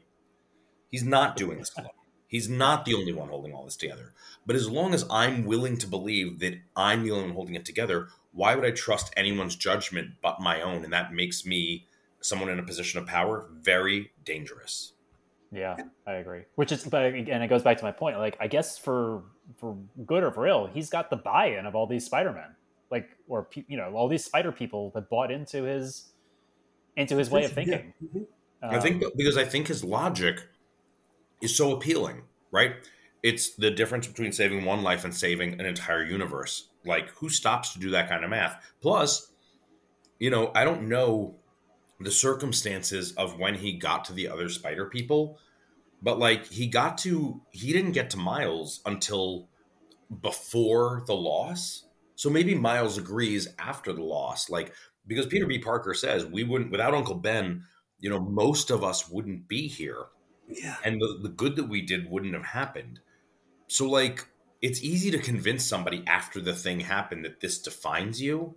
[0.90, 1.90] He's not doing this alone.
[2.28, 4.12] He's not the only one holding all this together.
[4.46, 7.64] But as long as I'm willing to believe that I'm the only one holding it
[7.64, 10.84] together, why would I trust anyone's judgment but my own?
[10.84, 11.86] And that makes me
[12.20, 14.94] someone in a position of power very dangerous.
[15.50, 16.42] Yeah, I agree.
[16.54, 18.18] Which is, but again, it goes back to my point.
[18.18, 19.24] Like, I guess for
[19.58, 22.54] for good or for ill, he's got the buy-in of all these Spider-Men
[22.92, 26.12] like or you know all these spider people that bought into his
[26.96, 27.94] into his way of thinking.
[28.14, 28.22] Yeah.
[28.62, 30.46] Um, I think because I think his logic
[31.40, 32.74] is so appealing, right?
[33.22, 36.68] It's the difference between saving one life and saving an entire universe.
[36.84, 38.62] Like, who stops to do that kind of math?
[38.80, 39.30] Plus,
[40.18, 41.36] you know, I don't know
[42.00, 45.38] the circumstances of when he got to the other spider people,
[46.00, 49.48] but like he got to, he didn't get to Miles until
[50.20, 51.84] before the loss.
[52.16, 54.72] So maybe Miles agrees after the loss, like
[55.06, 55.58] because Peter B.
[55.58, 57.64] Parker says we wouldn't without Uncle Ben,
[57.98, 60.06] you know, most of us wouldn't be here.
[60.48, 60.76] Yeah.
[60.84, 63.00] And the, the good that we did wouldn't have happened.
[63.68, 64.28] So like
[64.62, 68.54] it's easy to convince somebody after the thing happened that this defines you.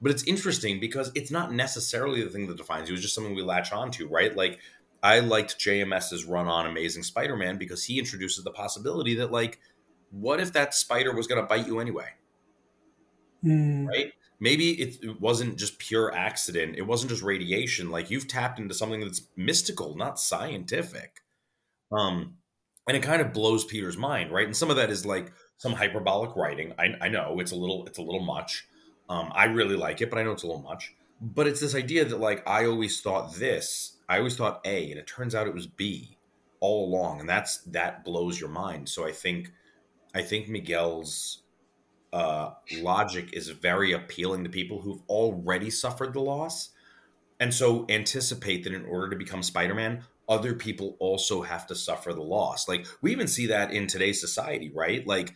[0.00, 3.34] But it's interesting because it's not necessarily the thing that defines you, it's just something
[3.34, 4.34] we latch onto, right?
[4.34, 4.58] Like
[5.02, 9.58] I liked JMS's run on Amazing Spider-Man because he introduces the possibility that like
[10.10, 12.08] what if that spider was going to bite you anyway?
[13.44, 13.86] mm.
[13.86, 14.12] right?
[14.38, 16.76] Maybe it, wasn't just pure accident.
[16.76, 17.90] It wasn't just radiation.
[17.90, 21.20] Like you've tapped into something that's mystical, not scientific.
[21.92, 22.36] Um,
[22.88, 24.46] and it kind of blows Peter's mind, right?
[24.46, 26.72] And some of that is like some hyperbolic writing.
[26.78, 28.66] I, I know it's a little, it's a little much.
[29.10, 30.94] Um, I really like it, but I know it's a little much.
[31.20, 34.98] But it's this idea that like I always thought this, I always thought A, and
[34.98, 36.16] it turns out it was B
[36.60, 38.88] all along, and that's that blows your mind.
[38.88, 39.52] So I think,
[40.14, 41.42] I think Miguel's
[42.10, 46.70] uh, logic is very appealing to people who've already suffered the loss.
[47.40, 52.12] and so anticipate that in order to become Spider-Man, other people also have to suffer
[52.12, 52.68] the loss.
[52.68, 55.04] Like we even see that in today's society, right?
[55.06, 55.34] Like,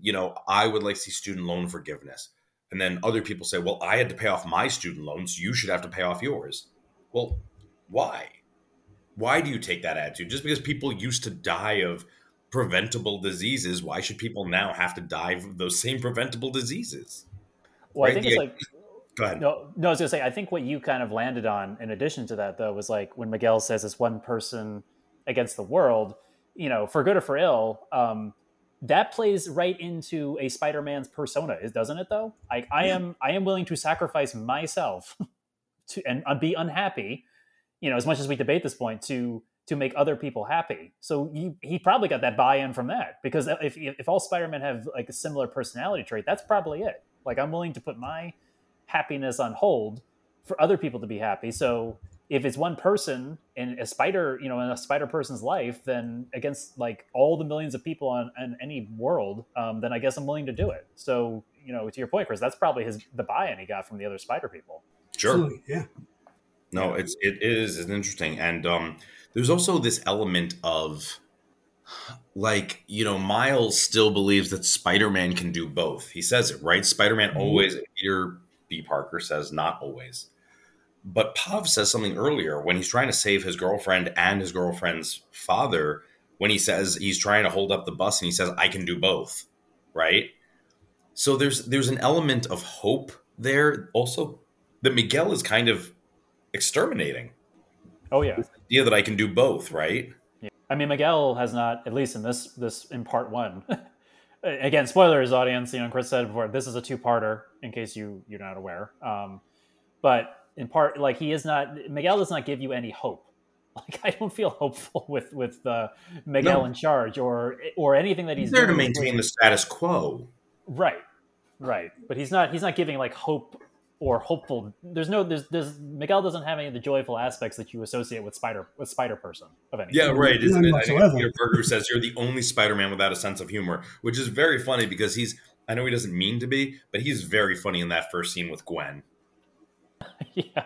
[0.00, 2.30] you know, I would like to see student loan forgiveness.
[2.70, 5.38] And then other people say, well, I had to pay off my student loans.
[5.38, 6.68] You should have to pay off yours.
[7.12, 7.38] Well,
[7.88, 8.28] why?
[9.16, 10.30] Why do you take that attitude?
[10.30, 12.06] Just because people used to die of
[12.50, 17.26] preventable diseases, why should people now have to die of those same preventable diseases?
[17.92, 18.16] Well, right?
[18.16, 18.58] I think it's like
[19.14, 19.40] Go ahead.
[19.40, 20.22] No, no, I was gonna say.
[20.22, 23.16] I think what you kind of landed on, in addition to that, though, was like
[23.16, 24.82] when Miguel says it's one person
[25.26, 26.14] against the world.
[26.54, 28.34] You know, for good or for ill, um,
[28.82, 32.08] that plays right into a Spider-Man's persona, doesn't it?
[32.10, 35.16] Though, like I am, I am willing to sacrifice myself
[35.88, 37.24] to and uh, be unhappy.
[37.80, 40.92] You know, as much as we debate this point, to to make other people happy.
[41.00, 44.88] So he, he probably got that buy-in from that because if if all Spider-Men have
[44.92, 47.02] like a similar personality trait, that's probably it.
[47.24, 48.32] Like I'm willing to put my
[48.86, 50.02] happiness on hold
[50.44, 51.52] for other people to be happy.
[51.52, 51.96] So
[52.32, 56.26] if it's one person in a spider, you know, in a spider person's life, then
[56.32, 60.16] against like all the millions of people on, on any world, um, then I guess
[60.16, 60.86] I'm willing to do it.
[60.94, 63.98] So, you know, to your point, Chris, that's probably his the buy-in he got from
[63.98, 64.82] the other spider people.
[65.14, 65.32] Sure.
[65.32, 65.62] Absolutely.
[65.68, 65.84] Yeah.
[66.72, 68.96] No, it's it is it's interesting, and um,
[69.34, 71.20] there's also this element of
[72.34, 76.86] like you know miles still believes that spider-man can do both he says it right
[76.86, 77.38] spider-man mm-hmm.
[77.38, 78.38] always peter
[78.72, 78.80] B.
[78.80, 80.30] Parker says not always.
[81.04, 85.22] But Pav says something earlier when he's trying to save his girlfriend and his girlfriend's
[85.32, 86.02] father,
[86.38, 88.84] when he says he's trying to hold up the bus and he says, I can
[88.84, 89.44] do both.
[89.94, 90.30] Right?
[91.14, 94.40] So there's there's an element of hope there also
[94.82, 95.92] that Miguel is kind of
[96.52, 97.30] exterminating.
[98.10, 98.36] Oh yeah.
[98.36, 100.10] This idea that I can do both, right?
[100.40, 100.50] Yeah.
[100.70, 103.64] I mean Miguel has not, at least in this this in part one,
[104.42, 105.72] again, spoilers, audience.
[105.72, 108.92] You know, Chris said before, this is a two-parter in case you you're not aware.
[109.02, 109.40] Um,
[110.00, 113.26] but in part, like he is not Miguel does not give you any hope.
[113.74, 115.88] Like I don't feel hopeful with with uh,
[116.26, 116.64] Miguel no.
[116.66, 120.28] in charge or or anything that he's, he's there to maintain the status quo.
[120.66, 121.00] Right,
[121.58, 121.90] right.
[122.06, 123.62] But he's not he's not giving like hope
[124.02, 124.74] or hopeful.
[124.82, 128.24] There's no there's there's Miguel doesn't have any of the joyful aspects that you associate
[128.24, 129.92] with Spider with Spider Person of any.
[129.94, 130.42] Yeah, right.
[130.42, 130.74] Isn't it?
[130.74, 134.18] I think Peter Parker says you're the only Spider-Man without a sense of humor, which
[134.18, 135.40] is very funny because he's.
[135.68, 138.50] I know he doesn't mean to be, but he's very funny in that first scene
[138.50, 139.04] with Gwen.
[140.34, 140.64] yeah.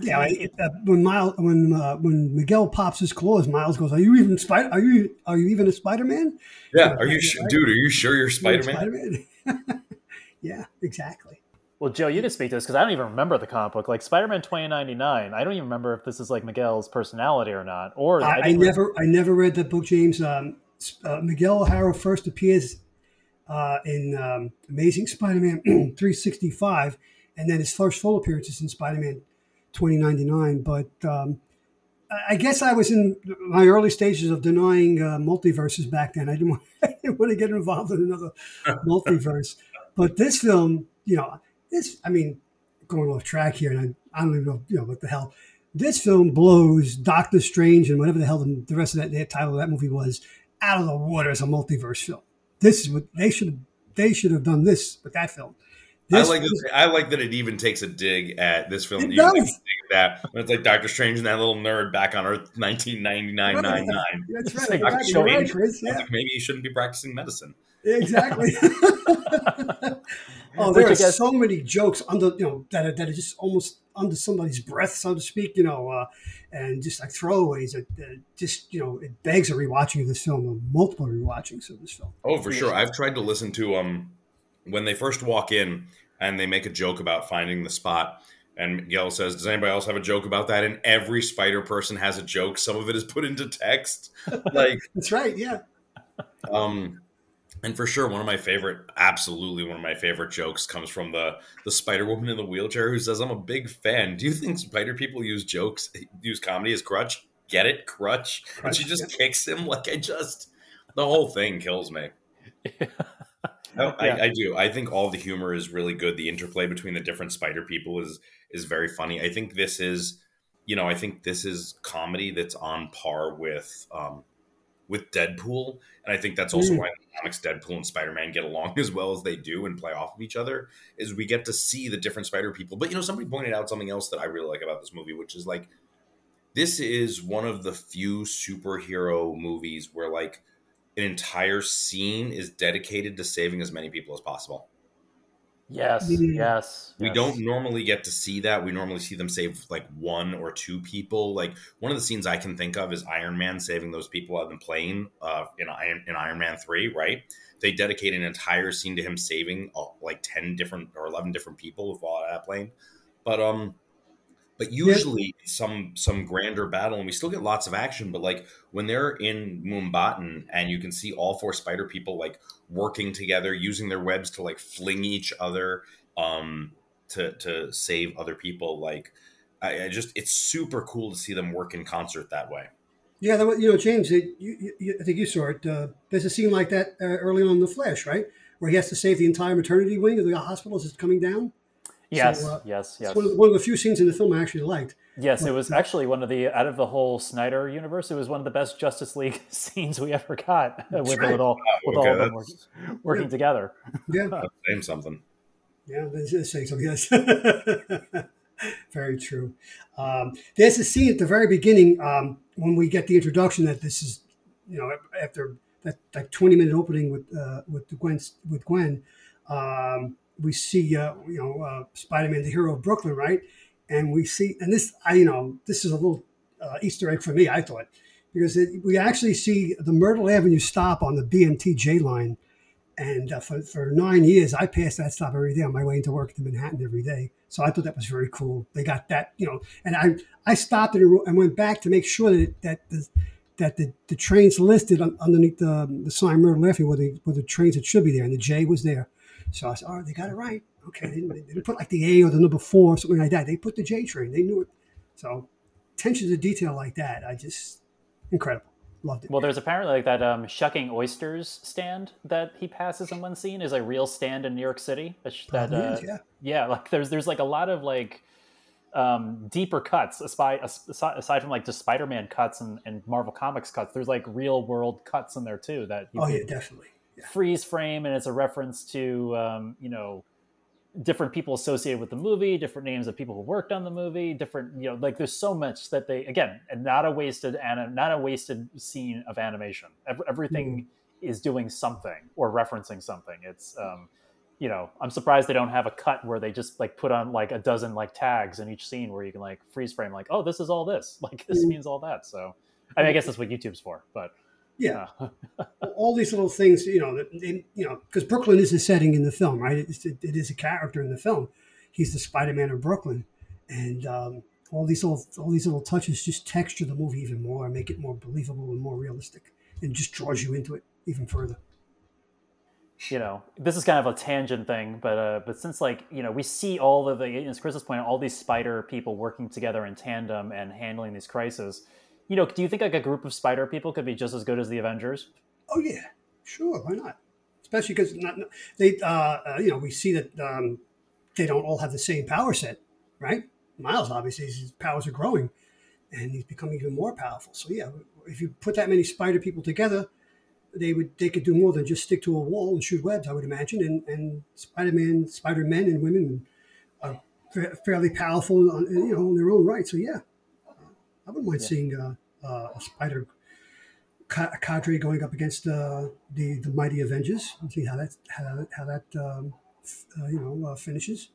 [0.00, 4.00] Yeah, I, uh, when Miles, when uh, when Miguel pops his claws, Miles goes, "Are
[4.00, 4.70] you even spider?
[4.72, 6.38] Are you are you even a Spider Man?"
[6.72, 7.68] Yeah, are you, sh- dude?
[7.68, 9.26] Are you sure you're Spider Man?
[10.40, 11.42] yeah, exactly.
[11.82, 13.88] Well, Joe, you can speak to this because I don't even remember the comic book.
[13.88, 17.92] Like Spider-Man 2099, I don't even remember if this is like Miguel's personality or not.
[17.96, 20.22] Or I, I, I never, I never read that book, James.
[20.22, 20.58] Um,
[21.04, 22.76] uh, Miguel O'Hara first appears
[23.48, 26.98] uh, in um, Amazing Spider-Man 365,
[27.36, 29.22] and then his first full appearance is in Spider-Man
[29.72, 30.62] 2099.
[30.62, 31.40] But um,
[32.28, 36.28] I guess I was in my early stages of denying uh, multiverses back then.
[36.28, 38.32] I didn't, want, I didn't want to get involved in another
[38.86, 39.56] multiverse.
[39.96, 41.40] But this film, you know
[41.70, 42.40] this, I mean,
[42.86, 45.34] going off track here, and I, I don't even know, you know, what the hell.
[45.74, 49.24] This film blows Doctor Strange and whatever the hell the, the rest of that the
[49.24, 50.20] title of that movie was
[50.60, 52.20] out of the water as a multiverse film.
[52.60, 53.64] This is what they should
[53.94, 55.54] they should have done this with that film.
[56.08, 59.10] This I like was, I like that it even takes a dig at this film.
[59.10, 59.60] It does.
[59.90, 63.32] that when it's like Doctor Strange and that little nerd back on Earth, nineteen ninety
[63.32, 64.26] nine nine nine.
[64.28, 64.82] That's right.
[64.82, 66.04] Like, right, Chris, yeah.
[66.10, 67.54] maybe you shouldn't be practicing medicine.
[67.84, 68.54] Exactly.
[70.58, 73.36] oh, there are guess- so many jokes under you know that are, that are just
[73.38, 75.56] almost under somebody's breath, so to speak.
[75.56, 76.06] You know, uh,
[76.52, 77.72] and just like throwaways.
[77.72, 81.70] That, that just you know, it begs a rewatching of this film, or multiple rewatchings
[81.70, 82.12] of this film.
[82.24, 82.74] Oh, for sure.
[82.74, 84.10] I've tried to listen to um
[84.64, 85.86] when they first walk in
[86.20, 88.22] and they make a joke about finding the spot.
[88.56, 91.96] And Miguel says, "Does anybody else have a joke about that?" And every spider person
[91.96, 92.58] has a joke.
[92.58, 94.10] Some of it is put into text.
[94.52, 95.36] Like that's right.
[95.36, 95.60] Yeah.
[96.50, 97.00] Um,
[97.64, 101.12] and for sure, one of my favorite, absolutely one of my favorite jokes comes from
[101.12, 104.16] the the Spider Woman in the wheelchair who says, "I'm a big fan.
[104.16, 107.26] Do you think Spider people use jokes, use comedy as crutch?
[107.48, 110.50] Get it, crutch?" crutch and she just kicks him like I just
[110.94, 112.08] the whole thing kills me.
[113.76, 114.16] I, yeah.
[114.16, 114.56] I, I, do.
[114.56, 116.16] I think all the humor is really good.
[116.16, 118.20] The interplay between the different Spider people is
[118.50, 119.20] is very funny.
[119.20, 120.18] I think this is,
[120.66, 124.24] you know, I think this is comedy that's on par with um,
[124.88, 126.78] with Deadpool, and I think that's also mm.
[126.78, 129.78] why the comics Deadpool and Spider Man get along as well as they do and
[129.78, 130.68] play off of each other.
[130.98, 132.76] Is we get to see the different Spider people.
[132.76, 135.14] But you know, somebody pointed out something else that I really like about this movie,
[135.14, 135.68] which is like
[136.54, 140.42] this is one of the few superhero movies where like
[140.96, 144.68] an entire scene is dedicated to saving as many people as possible.
[145.72, 146.34] Yes, mm-hmm.
[146.34, 146.92] yes.
[146.98, 148.62] We don't normally get to see that.
[148.62, 151.34] We normally see them save like one or two people.
[151.34, 154.36] Like one of the scenes I can think of is Iron Man saving those people
[154.36, 156.92] on the plane uh, in Iron in Iron Man three.
[156.92, 157.22] Right?
[157.62, 161.58] They dedicate an entire scene to him saving uh, like ten different or eleven different
[161.58, 162.72] people while that plane.
[163.24, 163.76] But um,
[164.62, 165.44] but usually yeah.
[165.44, 168.12] some some grander battle, and we still get lots of action.
[168.12, 172.38] But like when they're in Mumbattan, and you can see all four spider people like
[172.70, 175.82] working together, using their webs to like fling each other
[176.16, 176.72] um,
[177.08, 178.78] to to save other people.
[178.78, 179.12] Like
[179.60, 182.68] I, I, just it's super cool to see them work in concert that way.
[183.18, 185.64] Yeah, you know, James, you, you, I think you saw it.
[185.64, 188.26] Uh, there's a scene like that uh, early on in the Flash, right,
[188.58, 191.20] where he has to save the entire maternity wing of the hospital as it's coming
[191.20, 191.52] down.
[192.12, 193.14] Yes, so, uh, yes, yes.
[193.14, 194.96] One of, the, one of, the few scenes in the film I actually liked.
[195.16, 198.10] Yes, it was actually one of the out of the whole Snyder universe.
[198.10, 201.32] It was one of the best Justice League scenes we ever got with, right.
[201.32, 202.54] with all with okay, all of them working,
[203.02, 203.30] working yeah.
[203.30, 203.72] together.
[204.12, 204.28] Yeah,
[204.68, 205.22] saying something.
[205.86, 206.86] Yeah, that's saying something.
[206.86, 207.08] Yes,
[208.92, 209.54] very true.
[209.96, 213.80] Um, there's a scene at the very beginning um, when we get the introduction that
[213.80, 214.20] this is,
[214.68, 219.02] you know, after that, that 20 minute opening with uh, with Gwen with Gwen.
[219.48, 223.40] Um, we see, uh, you know, uh, Spider-Man, the hero of Brooklyn, right?
[223.88, 226.24] And we see, and this, I, you know, this is a little
[226.60, 227.86] uh, Easter egg for me, I thought,
[228.32, 232.36] because it, we actually see the Myrtle Avenue stop on the BMTJ line.
[232.98, 235.96] And uh, for, for nine years, I passed that stop every day on my way
[235.96, 237.32] into work to Manhattan every day.
[237.48, 238.66] So I thought that was very cool.
[238.72, 240.16] They got that, you know, and I
[240.46, 243.06] I stopped and went back to make sure that that the
[243.58, 247.42] that the, the trains listed underneath the, the sign Myrtle Avenue were the, were the
[247.42, 249.08] trains that should be there, and the J was there.
[249.52, 250.62] So I said, oh, they got it right.
[250.88, 251.06] Okay.
[251.06, 253.30] They didn't, they didn't put like the A or the number four or something like
[253.30, 253.46] that.
[253.46, 254.32] They put the J train.
[254.32, 254.68] They knew it.
[255.14, 255.48] So
[255.94, 257.82] attention to detail like that, I just,
[258.32, 258.66] incredible.
[259.04, 259.30] Loved it.
[259.30, 263.60] Well, there's apparently like that um, shucking oysters stand that he passes in one scene
[263.60, 265.16] is a real stand in New York City.
[265.50, 266.18] That, uh, yeah.
[266.40, 268.22] yeah, like there's there's like a lot of like
[268.94, 273.92] um, deeper cuts aside, aside from like the Spider-Man cuts and, and Marvel Comics cuts.
[273.92, 275.84] There's like real world cuts in there too.
[275.86, 276.86] That oh yeah, definitely
[277.16, 277.26] yeah.
[277.26, 280.24] freeze frame, and it's a reference to um, you know
[281.02, 284.34] different people associated with the movie, different names of people who worked on the movie,
[284.34, 288.12] different you know like there's so much that they again not a wasted and not
[288.12, 289.88] a wasted scene of animation.
[290.28, 291.28] Everything mm-hmm.
[291.28, 293.36] is doing something or referencing something.
[293.42, 294.08] It's um,
[294.58, 297.32] you know I'm surprised they don't have a cut where they just like put on
[297.32, 300.26] like a dozen like tags in each scene where you can like freeze frame like
[300.30, 301.68] oh this is all this like this mm-hmm.
[301.70, 302.26] means all that.
[302.26, 302.54] So
[302.96, 304.32] I mean I guess that's what YouTube's for, but
[304.82, 305.06] yeah,
[305.96, 309.22] all these little things, you know, they, you know, because Brooklyn is a setting in
[309.22, 309.78] the film, right?
[309.78, 311.48] It, it, it is a character in the film.
[311.92, 313.24] He's the Spider-Man of Brooklyn,
[313.68, 317.68] and um, all these little all these little touches just texture the movie even more,
[317.68, 319.52] make it more believable and more realistic,
[319.82, 321.58] and just draws you into it even further.
[323.08, 326.24] You know, this is kind of a tangent thing, but uh, but since like you
[326.24, 329.86] know we see all of the, as Chris's point, all these spider people working together
[329.86, 331.82] in tandem and handling these crises
[332.28, 334.44] you know, do you think like a group of spider people could be just as
[334.44, 335.28] good as the Avengers?
[335.68, 336.06] Oh yeah,
[336.44, 336.80] sure.
[336.80, 337.18] Why not?
[337.62, 338.34] Especially because not
[338.78, 340.78] they, uh, uh, you know, we see that um,
[341.36, 342.80] they don't all have the same power set,
[343.18, 343.44] right?
[343.78, 345.50] Miles obviously his powers are growing,
[346.12, 347.54] and he's becoming even more powerful.
[347.54, 347.88] So yeah,
[348.26, 350.08] if you put that many spider people together,
[350.74, 353.28] they would they could do more than just stick to a wall and shoot webs.
[353.28, 356.46] I would imagine, and and Spider Man, Spider Men, and women
[357.02, 357.22] are
[357.84, 359.86] fairly powerful, on, you know, in their own right.
[359.86, 360.20] So yeah,
[361.26, 361.66] I wouldn't mind yeah.
[361.66, 363.26] seeing uh, uh, a spider
[364.28, 367.56] ca- cadre going up against uh, the the mighty Avengers.
[367.60, 369.54] And see how that how, how that um,
[370.20, 371.28] uh, you know uh, finishes.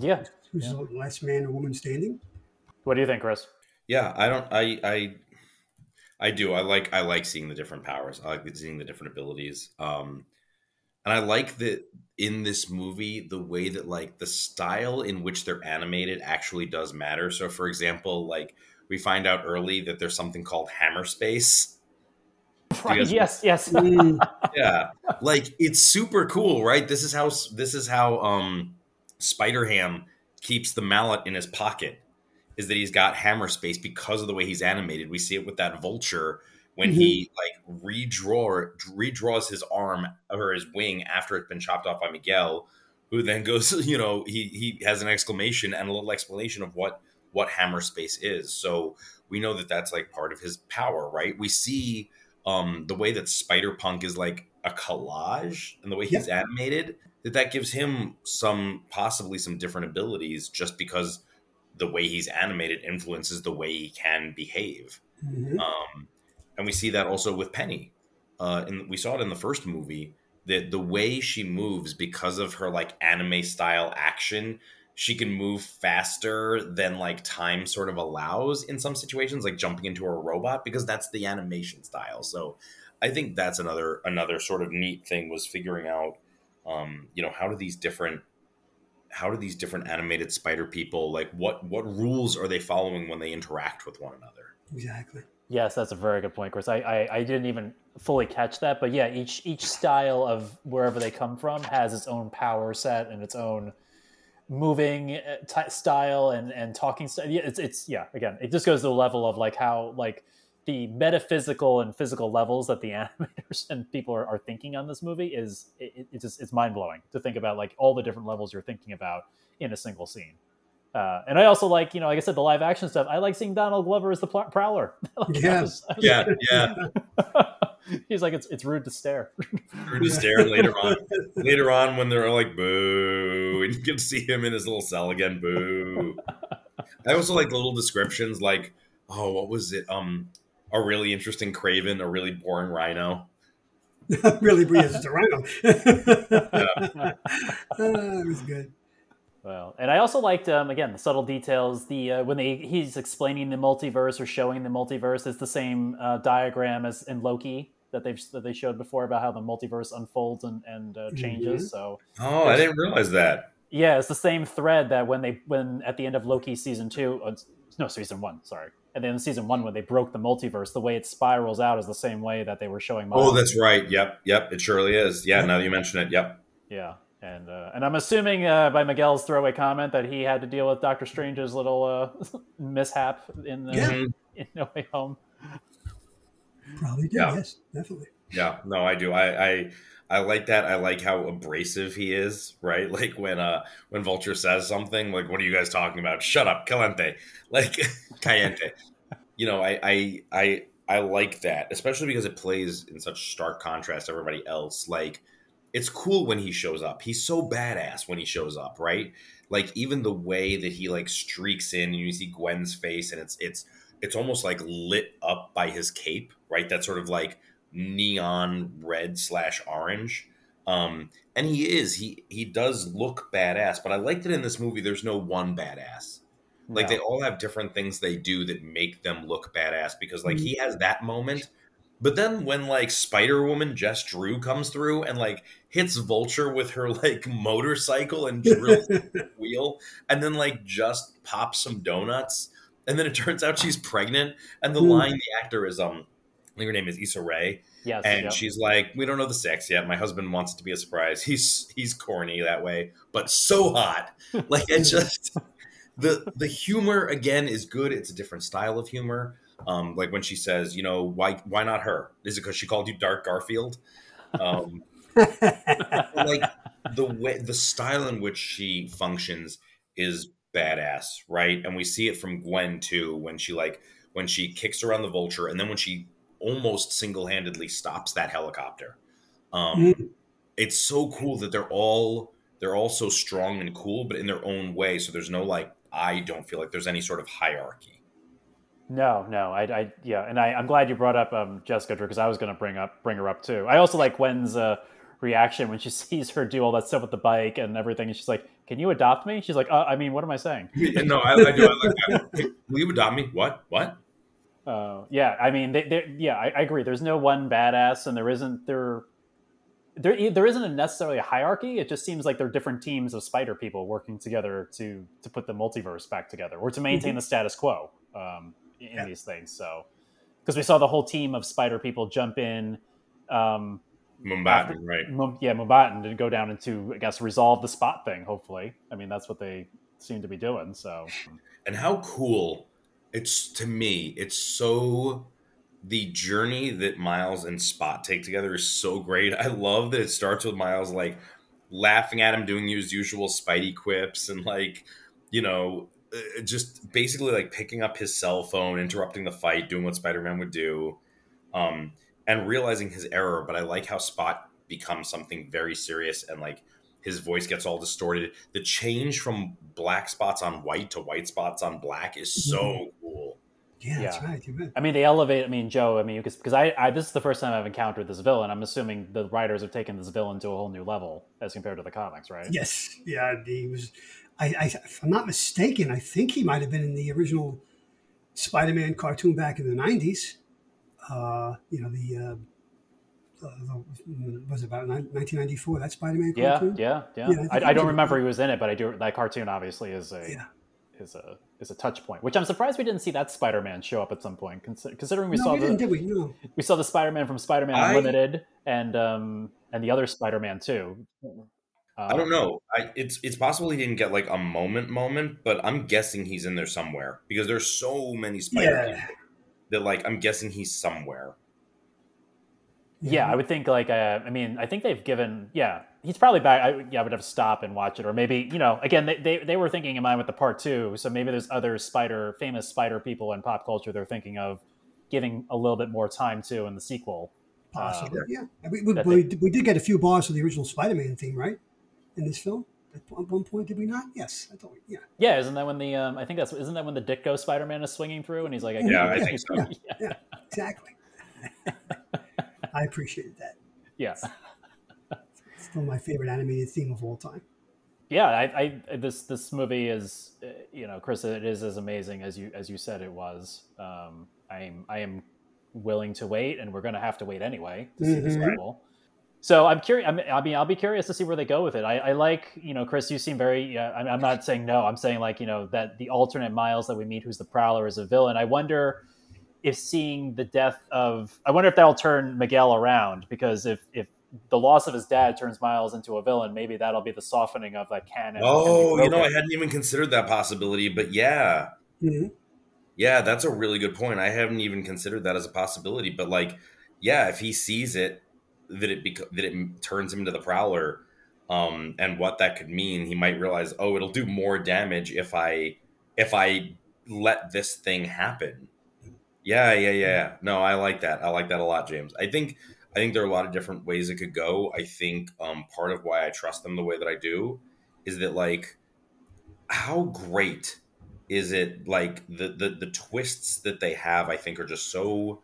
[0.00, 0.72] Yeah, who's yeah.
[0.72, 2.20] the last man or woman standing?
[2.84, 3.46] What do you think, Chris?
[3.86, 4.46] Yeah, I don't.
[4.50, 5.14] I I
[6.20, 6.52] I do.
[6.52, 8.20] I like I like seeing the different powers.
[8.24, 9.70] I like seeing the different abilities.
[9.78, 10.26] Um,
[11.04, 11.82] and I like that
[12.18, 16.92] in this movie the way that like the style in which they're animated actually does
[16.92, 17.30] matter.
[17.30, 18.54] So, for example, like
[18.90, 21.78] we find out early that there's something called hammer space.
[22.84, 23.72] Right, yes, yes.
[24.56, 24.90] yeah.
[25.22, 26.86] Like it's super cool, right?
[26.86, 28.74] This is how this is how um
[29.18, 30.04] Spider Ham
[30.42, 32.00] keeps the mallet in his pocket
[32.56, 35.08] is that he's got hammer space because of the way he's animated.
[35.08, 36.40] We see it with that vulture
[36.74, 37.00] when mm-hmm.
[37.00, 42.10] he like redraw redraws his arm or his wing after it's been chopped off by
[42.10, 42.68] Miguel,
[43.10, 46.74] who then goes, you know, he he has an exclamation and a little explanation of
[46.74, 47.00] what
[47.32, 48.52] what hammer space is.
[48.52, 48.96] So
[49.28, 51.38] we know that that's like part of his power, right?
[51.38, 52.10] We see
[52.46, 56.40] um, the way that Spider Punk is like a collage and the way he's yeah.
[56.40, 61.20] animated that that gives him some possibly some different abilities just because
[61.76, 65.00] the way he's animated influences the way he can behave.
[65.24, 65.58] Mm-hmm.
[65.58, 66.08] Um,
[66.56, 67.92] and we see that also with Penny.
[68.38, 70.14] Uh, and we saw it in the first movie
[70.46, 74.58] that the way she moves because of her like anime style action
[75.00, 79.86] she can move faster than like time sort of allows in some situations like jumping
[79.86, 82.22] into a robot because that's the animation style.
[82.22, 82.58] So
[83.00, 86.18] i think that's another another sort of neat thing was figuring out
[86.66, 88.20] um you know how do these different
[89.08, 93.18] how do these different animated spider people like what what rules are they following when
[93.18, 94.54] they interact with one another?
[94.74, 95.22] Exactly.
[95.48, 96.68] Yes that's a very good point chris.
[96.68, 101.00] I, I i didn't even fully catch that but yeah each each style of wherever
[101.00, 103.72] they come from has its own power set and its own
[104.50, 107.30] moving uh, t- style and and talking style.
[107.30, 108.06] Yeah, it's it's yeah.
[108.12, 110.24] Again, it just goes to the level of like how like
[110.66, 115.02] the metaphysical and physical levels that the animators and people are, are thinking on this
[115.02, 118.28] movie is it, it's just it's mind blowing to think about like all the different
[118.28, 119.22] levels you're thinking about
[119.60, 120.34] in a single scene.
[120.94, 123.06] Uh, and I also like, you know, like I said, the live action stuff.
[123.08, 124.94] I like seeing Donald Glover as the Prowler.
[125.16, 127.94] like, yeah, was, was yeah, like, yeah.
[128.08, 129.30] He's like, it's it's rude to stare.
[129.88, 130.44] rude to stare.
[130.44, 130.96] later on,
[131.36, 135.10] later on, when they're like, "Boo," and you can see him in his little cell
[135.10, 135.40] again.
[135.40, 136.16] Boo.
[137.06, 138.74] I also like little descriptions, like,
[139.08, 139.88] "Oh, what was it?
[139.88, 140.28] Um,
[140.72, 143.26] a really interesting Kraven, a really boring Rhino."
[144.40, 145.42] really, yes, it's a Rhino.
[145.64, 147.12] yeah.
[147.78, 148.72] uh, it was good.
[149.42, 151.86] Well, and I also liked um, again the subtle details.
[151.86, 155.96] The uh, when they he's explaining the multiverse or showing the multiverse, is the same
[156.00, 159.96] uh, diagram as in Loki that they've that they showed before about how the multiverse
[159.96, 161.62] unfolds and and uh, changes.
[161.62, 161.76] Mm-hmm.
[161.76, 163.52] So oh, I didn't realize that.
[163.70, 166.90] Yeah, it's the same thread that when they when at the end of Loki season
[166.90, 167.34] two, uh,
[167.78, 170.72] no season one, sorry, at the end of season one when they broke the multiverse,
[170.72, 173.08] the way it spirals out is the same way that they were showing.
[173.08, 173.28] Miles.
[173.28, 173.88] Oh, that's right.
[173.88, 175.26] Yep, yep, it surely is.
[175.26, 176.42] Yeah, now that you mention it, yep.
[176.68, 180.46] Yeah, and uh, and I'm assuming uh, by Miguel's throwaway comment that he had to
[180.46, 183.90] deal with Doctor Strange's little uh, mishap in the, yeah.
[184.36, 185.16] in No Way Home.
[186.76, 187.12] Probably did.
[187.12, 187.34] Yeah.
[187.34, 188.06] Yes, definitely.
[188.32, 188.58] Yeah.
[188.64, 189.12] No, I do.
[189.12, 189.70] I, I
[190.08, 190.64] I like that.
[190.64, 192.54] I like how abrasive he is.
[192.60, 192.90] Right.
[193.00, 196.22] Like when uh when Vulture says something like, "What are you guys talking about?
[196.22, 197.16] Shut up, Calente."
[197.50, 197.72] Like
[198.20, 198.70] Cayente.
[199.36, 203.60] you know, I I I I like that, especially because it plays in such stark
[203.60, 204.88] contrast to everybody else.
[204.88, 205.20] Like
[205.72, 207.02] it's cool when he shows up.
[207.02, 209.12] He's so badass when he shows up, right?
[209.48, 213.20] Like even the way that he like streaks in and you see Gwen's face and
[213.20, 213.64] it's it's
[214.02, 216.68] it's almost like lit up by his cape, right?
[216.68, 217.38] That sort of like
[217.72, 220.28] neon red slash orange.
[220.66, 224.58] Um, and he is he he does look badass, but I like that in this
[224.58, 226.20] movie there's no one badass.
[226.68, 226.96] Like no.
[226.96, 230.56] they all have different things they do that make them look badass because like he
[230.56, 231.48] has that moment
[232.00, 236.70] but then when like Spider Woman Jess Drew comes through and like hits Vulture with
[236.72, 239.78] her like motorcycle and drills the wheel,
[240.08, 242.50] and then like just pops some donuts,
[242.86, 244.90] and then it turns out she's pregnant, and the mm.
[244.90, 246.06] line the actor is um,
[246.54, 247.62] I think her name is Issa Rae.
[247.84, 248.32] Yes, and yep.
[248.32, 249.86] she's like, we don't know the sex yet.
[249.88, 251.22] My husband wants it to be a surprise.
[251.22, 254.14] He's he's corny that way, but so hot.
[254.48, 255.36] Like it just
[255.96, 257.92] the the humor again is good.
[257.92, 259.36] It's a different style of humor.
[259.66, 262.12] Um, like when she says, you know, why why not her?
[262.24, 263.78] Is it because she called you Dark Garfield?
[264.38, 264.82] Um,
[265.16, 266.42] like
[266.94, 269.58] the way the style in which she functions
[269.96, 271.64] is badass, right?
[271.64, 273.80] And we see it from Gwen too when she like
[274.12, 276.08] when she kicks around the vulture and then when she
[276.40, 278.96] almost single-handedly stops that helicopter.
[279.52, 280.08] Um, mm.
[280.56, 284.44] it's so cool that they're all they're all so strong and cool but in their
[284.44, 287.99] own way so there's no like I don't feel like there's any sort of hierarchy.
[288.90, 292.08] No, no, I, I yeah, and I, I'm glad you brought up um, Jessica Drew
[292.08, 293.64] because I was going to bring up bring her up too.
[293.68, 294.78] I also like Gwen's uh,
[295.20, 298.16] reaction when she sees her do all that stuff with the bike and everything, and
[298.16, 300.70] she's like, "Can you adopt me?" She's like, uh, "I mean, what am I saying?"
[300.74, 301.68] no, I, I do.
[301.68, 302.54] I like that.
[302.68, 303.30] Will you adopt me?
[303.32, 303.62] What?
[303.68, 303.96] What?
[304.66, 306.82] Uh, yeah, I mean, they, yeah, I, I, agree.
[306.82, 309.04] There's no one badass, and there isn't there.
[309.94, 311.78] There, there isn't a necessarily a hierarchy.
[311.78, 315.46] It just seems like they're different teams of spider people working together to to put
[315.46, 317.16] the multiverse back together or to maintain mm-hmm.
[317.16, 317.90] the status quo.
[318.14, 319.04] Um, in yeah.
[319.04, 319.52] these things.
[319.52, 319.86] So,
[320.42, 322.78] because we saw the whole team of spider people jump in.
[323.28, 323.80] Um,
[324.24, 325.08] Mumbattan, right?
[325.10, 328.24] Mum, yeah, Mumbattan to go down into, I guess, resolve the spot thing.
[328.24, 329.68] Hopefully, I mean that's what they
[329.98, 330.74] seem to be doing.
[330.74, 331.06] So,
[331.66, 332.66] and how cool
[333.12, 334.14] it's to me.
[334.16, 335.26] It's so
[335.84, 339.32] the journey that Miles and Spot take together is so great.
[339.34, 341.18] I love that it starts with Miles like
[341.70, 344.84] laughing at him doing his usual Spidey quips and like
[345.30, 345.88] you know
[346.44, 350.38] just basically like picking up his cell phone, interrupting the fight, doing what Spider Man
[350.38, 350.98] would do,
[351.54, 351.92] um,
[352.26, 353.44] and realizing his error.
[353.46, 356.62] But I like how Spot becomes something very serious and like
[357.02, 358.32] his voice gets all distorted.
[358.52, 362.88] The change from black spots on white to white spots on black is so mm-hmm.
[363.00, 363.36] cool.
[363.80, 364.42] Yeah, that's right.
[364.46, 364.72] Right.
[364.76, 365.44] I mean, they elevate.
[365.44, 365.98] I mean, Joe.
[365.98, 368.50] I mean, because I, I, this is the first time I've encountered this villain.
[368.50, 371.78] I'm assuming the writers have taken this villain to a whole new level as compared
[371.78, 372.46] to the comics, right?
[372.50, 373.00] Yes.
[373.06, 373.36] Yeah.
[373.44, 373.90] He was.
[374.40, 377.58] I, I if I'm not mistaken, I think he might have been in the original
[378.34, 380.36] Spider-Man cartoon back in the '90s.
[381.08, 382.16] Uh, you know the.
[382.16, 382.34] Uh,
[384.50, 386.76] was it about 1994 that Spider-Man cartoon?
[386.76, 387.36] Yeah, yeah, yeah.
[387.40, 388.94] yeah I, I, I, don't remember he was in it, but I do.
[388.98, 390.44] That cartoon obviously is a yeah
[391.00, 394.02] is a is a touch point, which I'm surprised we didn't see that Spider-Man show
[394.02, 396.00] up at some point, considering we no, saw we the did we?
[396.02, 396.34] No.
[396.56, 401.06] we saw the Spider-Man from Spider-Man I, Unlimited and um and the other Spider-Man too.
[402.00, 402.62] Um, I don't know.
[402.74, 406.46] I, it's it's possible he didn't get like a moment moment, but I'm guessing he's
[406.46, 409.06] in there somewhere because there's so many Spider yeah.
[409.70, 411.34] that like I'm guessing he's somewhere.
[413.02, 416.40] Yeah, I would think like uh, I mean I think they've given yeah he's probably
[416.40, 416.62] back.
[416.62, 419.06] I, yeah, I would have to stop and watch it, or maybe you know, again,
[419.06, 421.78] they, they, they were thinking in mind with the part two, so maybe there's other
[421.78, 424.60] spider, famous spider people in pop culture they're thinking of
[425.10, 427.32] giving a little bit more time to in the sequel.
[427.72, 428.68] Possibly, um, yeah.
[428.70, 431.36] We, we, we, they, we, did get a few bars of the original Spider-Man theme,
[431.36, 431.58] right,
[432.16, 432.64] in this film.
[432.92, 434.06] At one point, did we not?
[434.16, 434.76] Yes, I thought.
[434.88, 434.98] Yeah.
[435.18, 437.84] Yeah, isn't that when the um, I think that's isn't that when the Ditko Spider-Man
[437.84, 439.54] is swinging through and he's like, I yeah, I think so.
[439.54, 439.94] Yeah, yeah.
[440.00, 440.12] yeah
[440.48, 440.90] exactly.
[442.74, 443.56] I appreciated that.
[443.96, 444.16] Yeah
[445.70, 447.40] still my favorite animated theme of all time.
[448.08, 452.22] Yeah, I, I this this movie is, uh, you know, Chris, it is as amazing
[452.22, 453.62] as you as you said it was.
[453.78, 455.22] Um, I'm I am
[455.74, 458.24] willing to wait, and we're going to have to wait anyway to see mm-hmm.
[458.24, 458.82] this level.
[459.42, 460.06] So I'm curious.
[460.06, 460.12] I
[460.42, 461.82] mean, I'll be curious to see where they go with it.
[461.84, 463.10] I, I like, you know, Chris.
[463.10, 463.78] You seem very.
[463.78, 464.84] Uh, I'm not saying no.
[464.84, 467.86] I'm saying like, you know, that the alternate Miles that we meet, who's the Prowler,
[467.86, 468.36] is a villain.
[468.36, 469.06] I wonder
[469.62, 471.38] if seeing the death of.
[471.46, 474.08] I wonder if that'll turn Miguel around because if if
[474.50, 477.76] the loss of his dad turns Miles into a villain, maybe that'll be the softening
[477.76, 478.42] of that canon.
[478.44, 481.70] Oh, you know, I hadn't even considered that possibility, but yeah.
[482.02, 482.28] Mm-hmm.
[482.96, 484.20] Yeah, that's a really good point.
[484.20, 486.58] I haven't even considered that as a possibility, but like,
[487.00, 488.22] yeah, if he sees it
[488.70, 491.00] that it bec- that it turns him into the Prowler,
[491.48, 495.34] um, and what that could mean, he might realize, oh, it'll do more damage if
[495.34, 495.76] I
[496.16, 496.74] if I
[497.08, 498.68] let this thing happen.
[499.42, 500.32] Yeah, yeah, yeah.
[500.42, 501.24] No, I like that.
[501.24, 502.12] I like that a lot, James.
[502.18, 502.56] I think
[502.94, 504.72] I think there are a lot of different ways it could go.
[504.76, 507.60] I think um, part of why I trust them the way that I do
[508.04, 508.76] is that like
[509.68, 510.80] how great
[511.28, 515.42] is it like the the the twists that they have I think are just so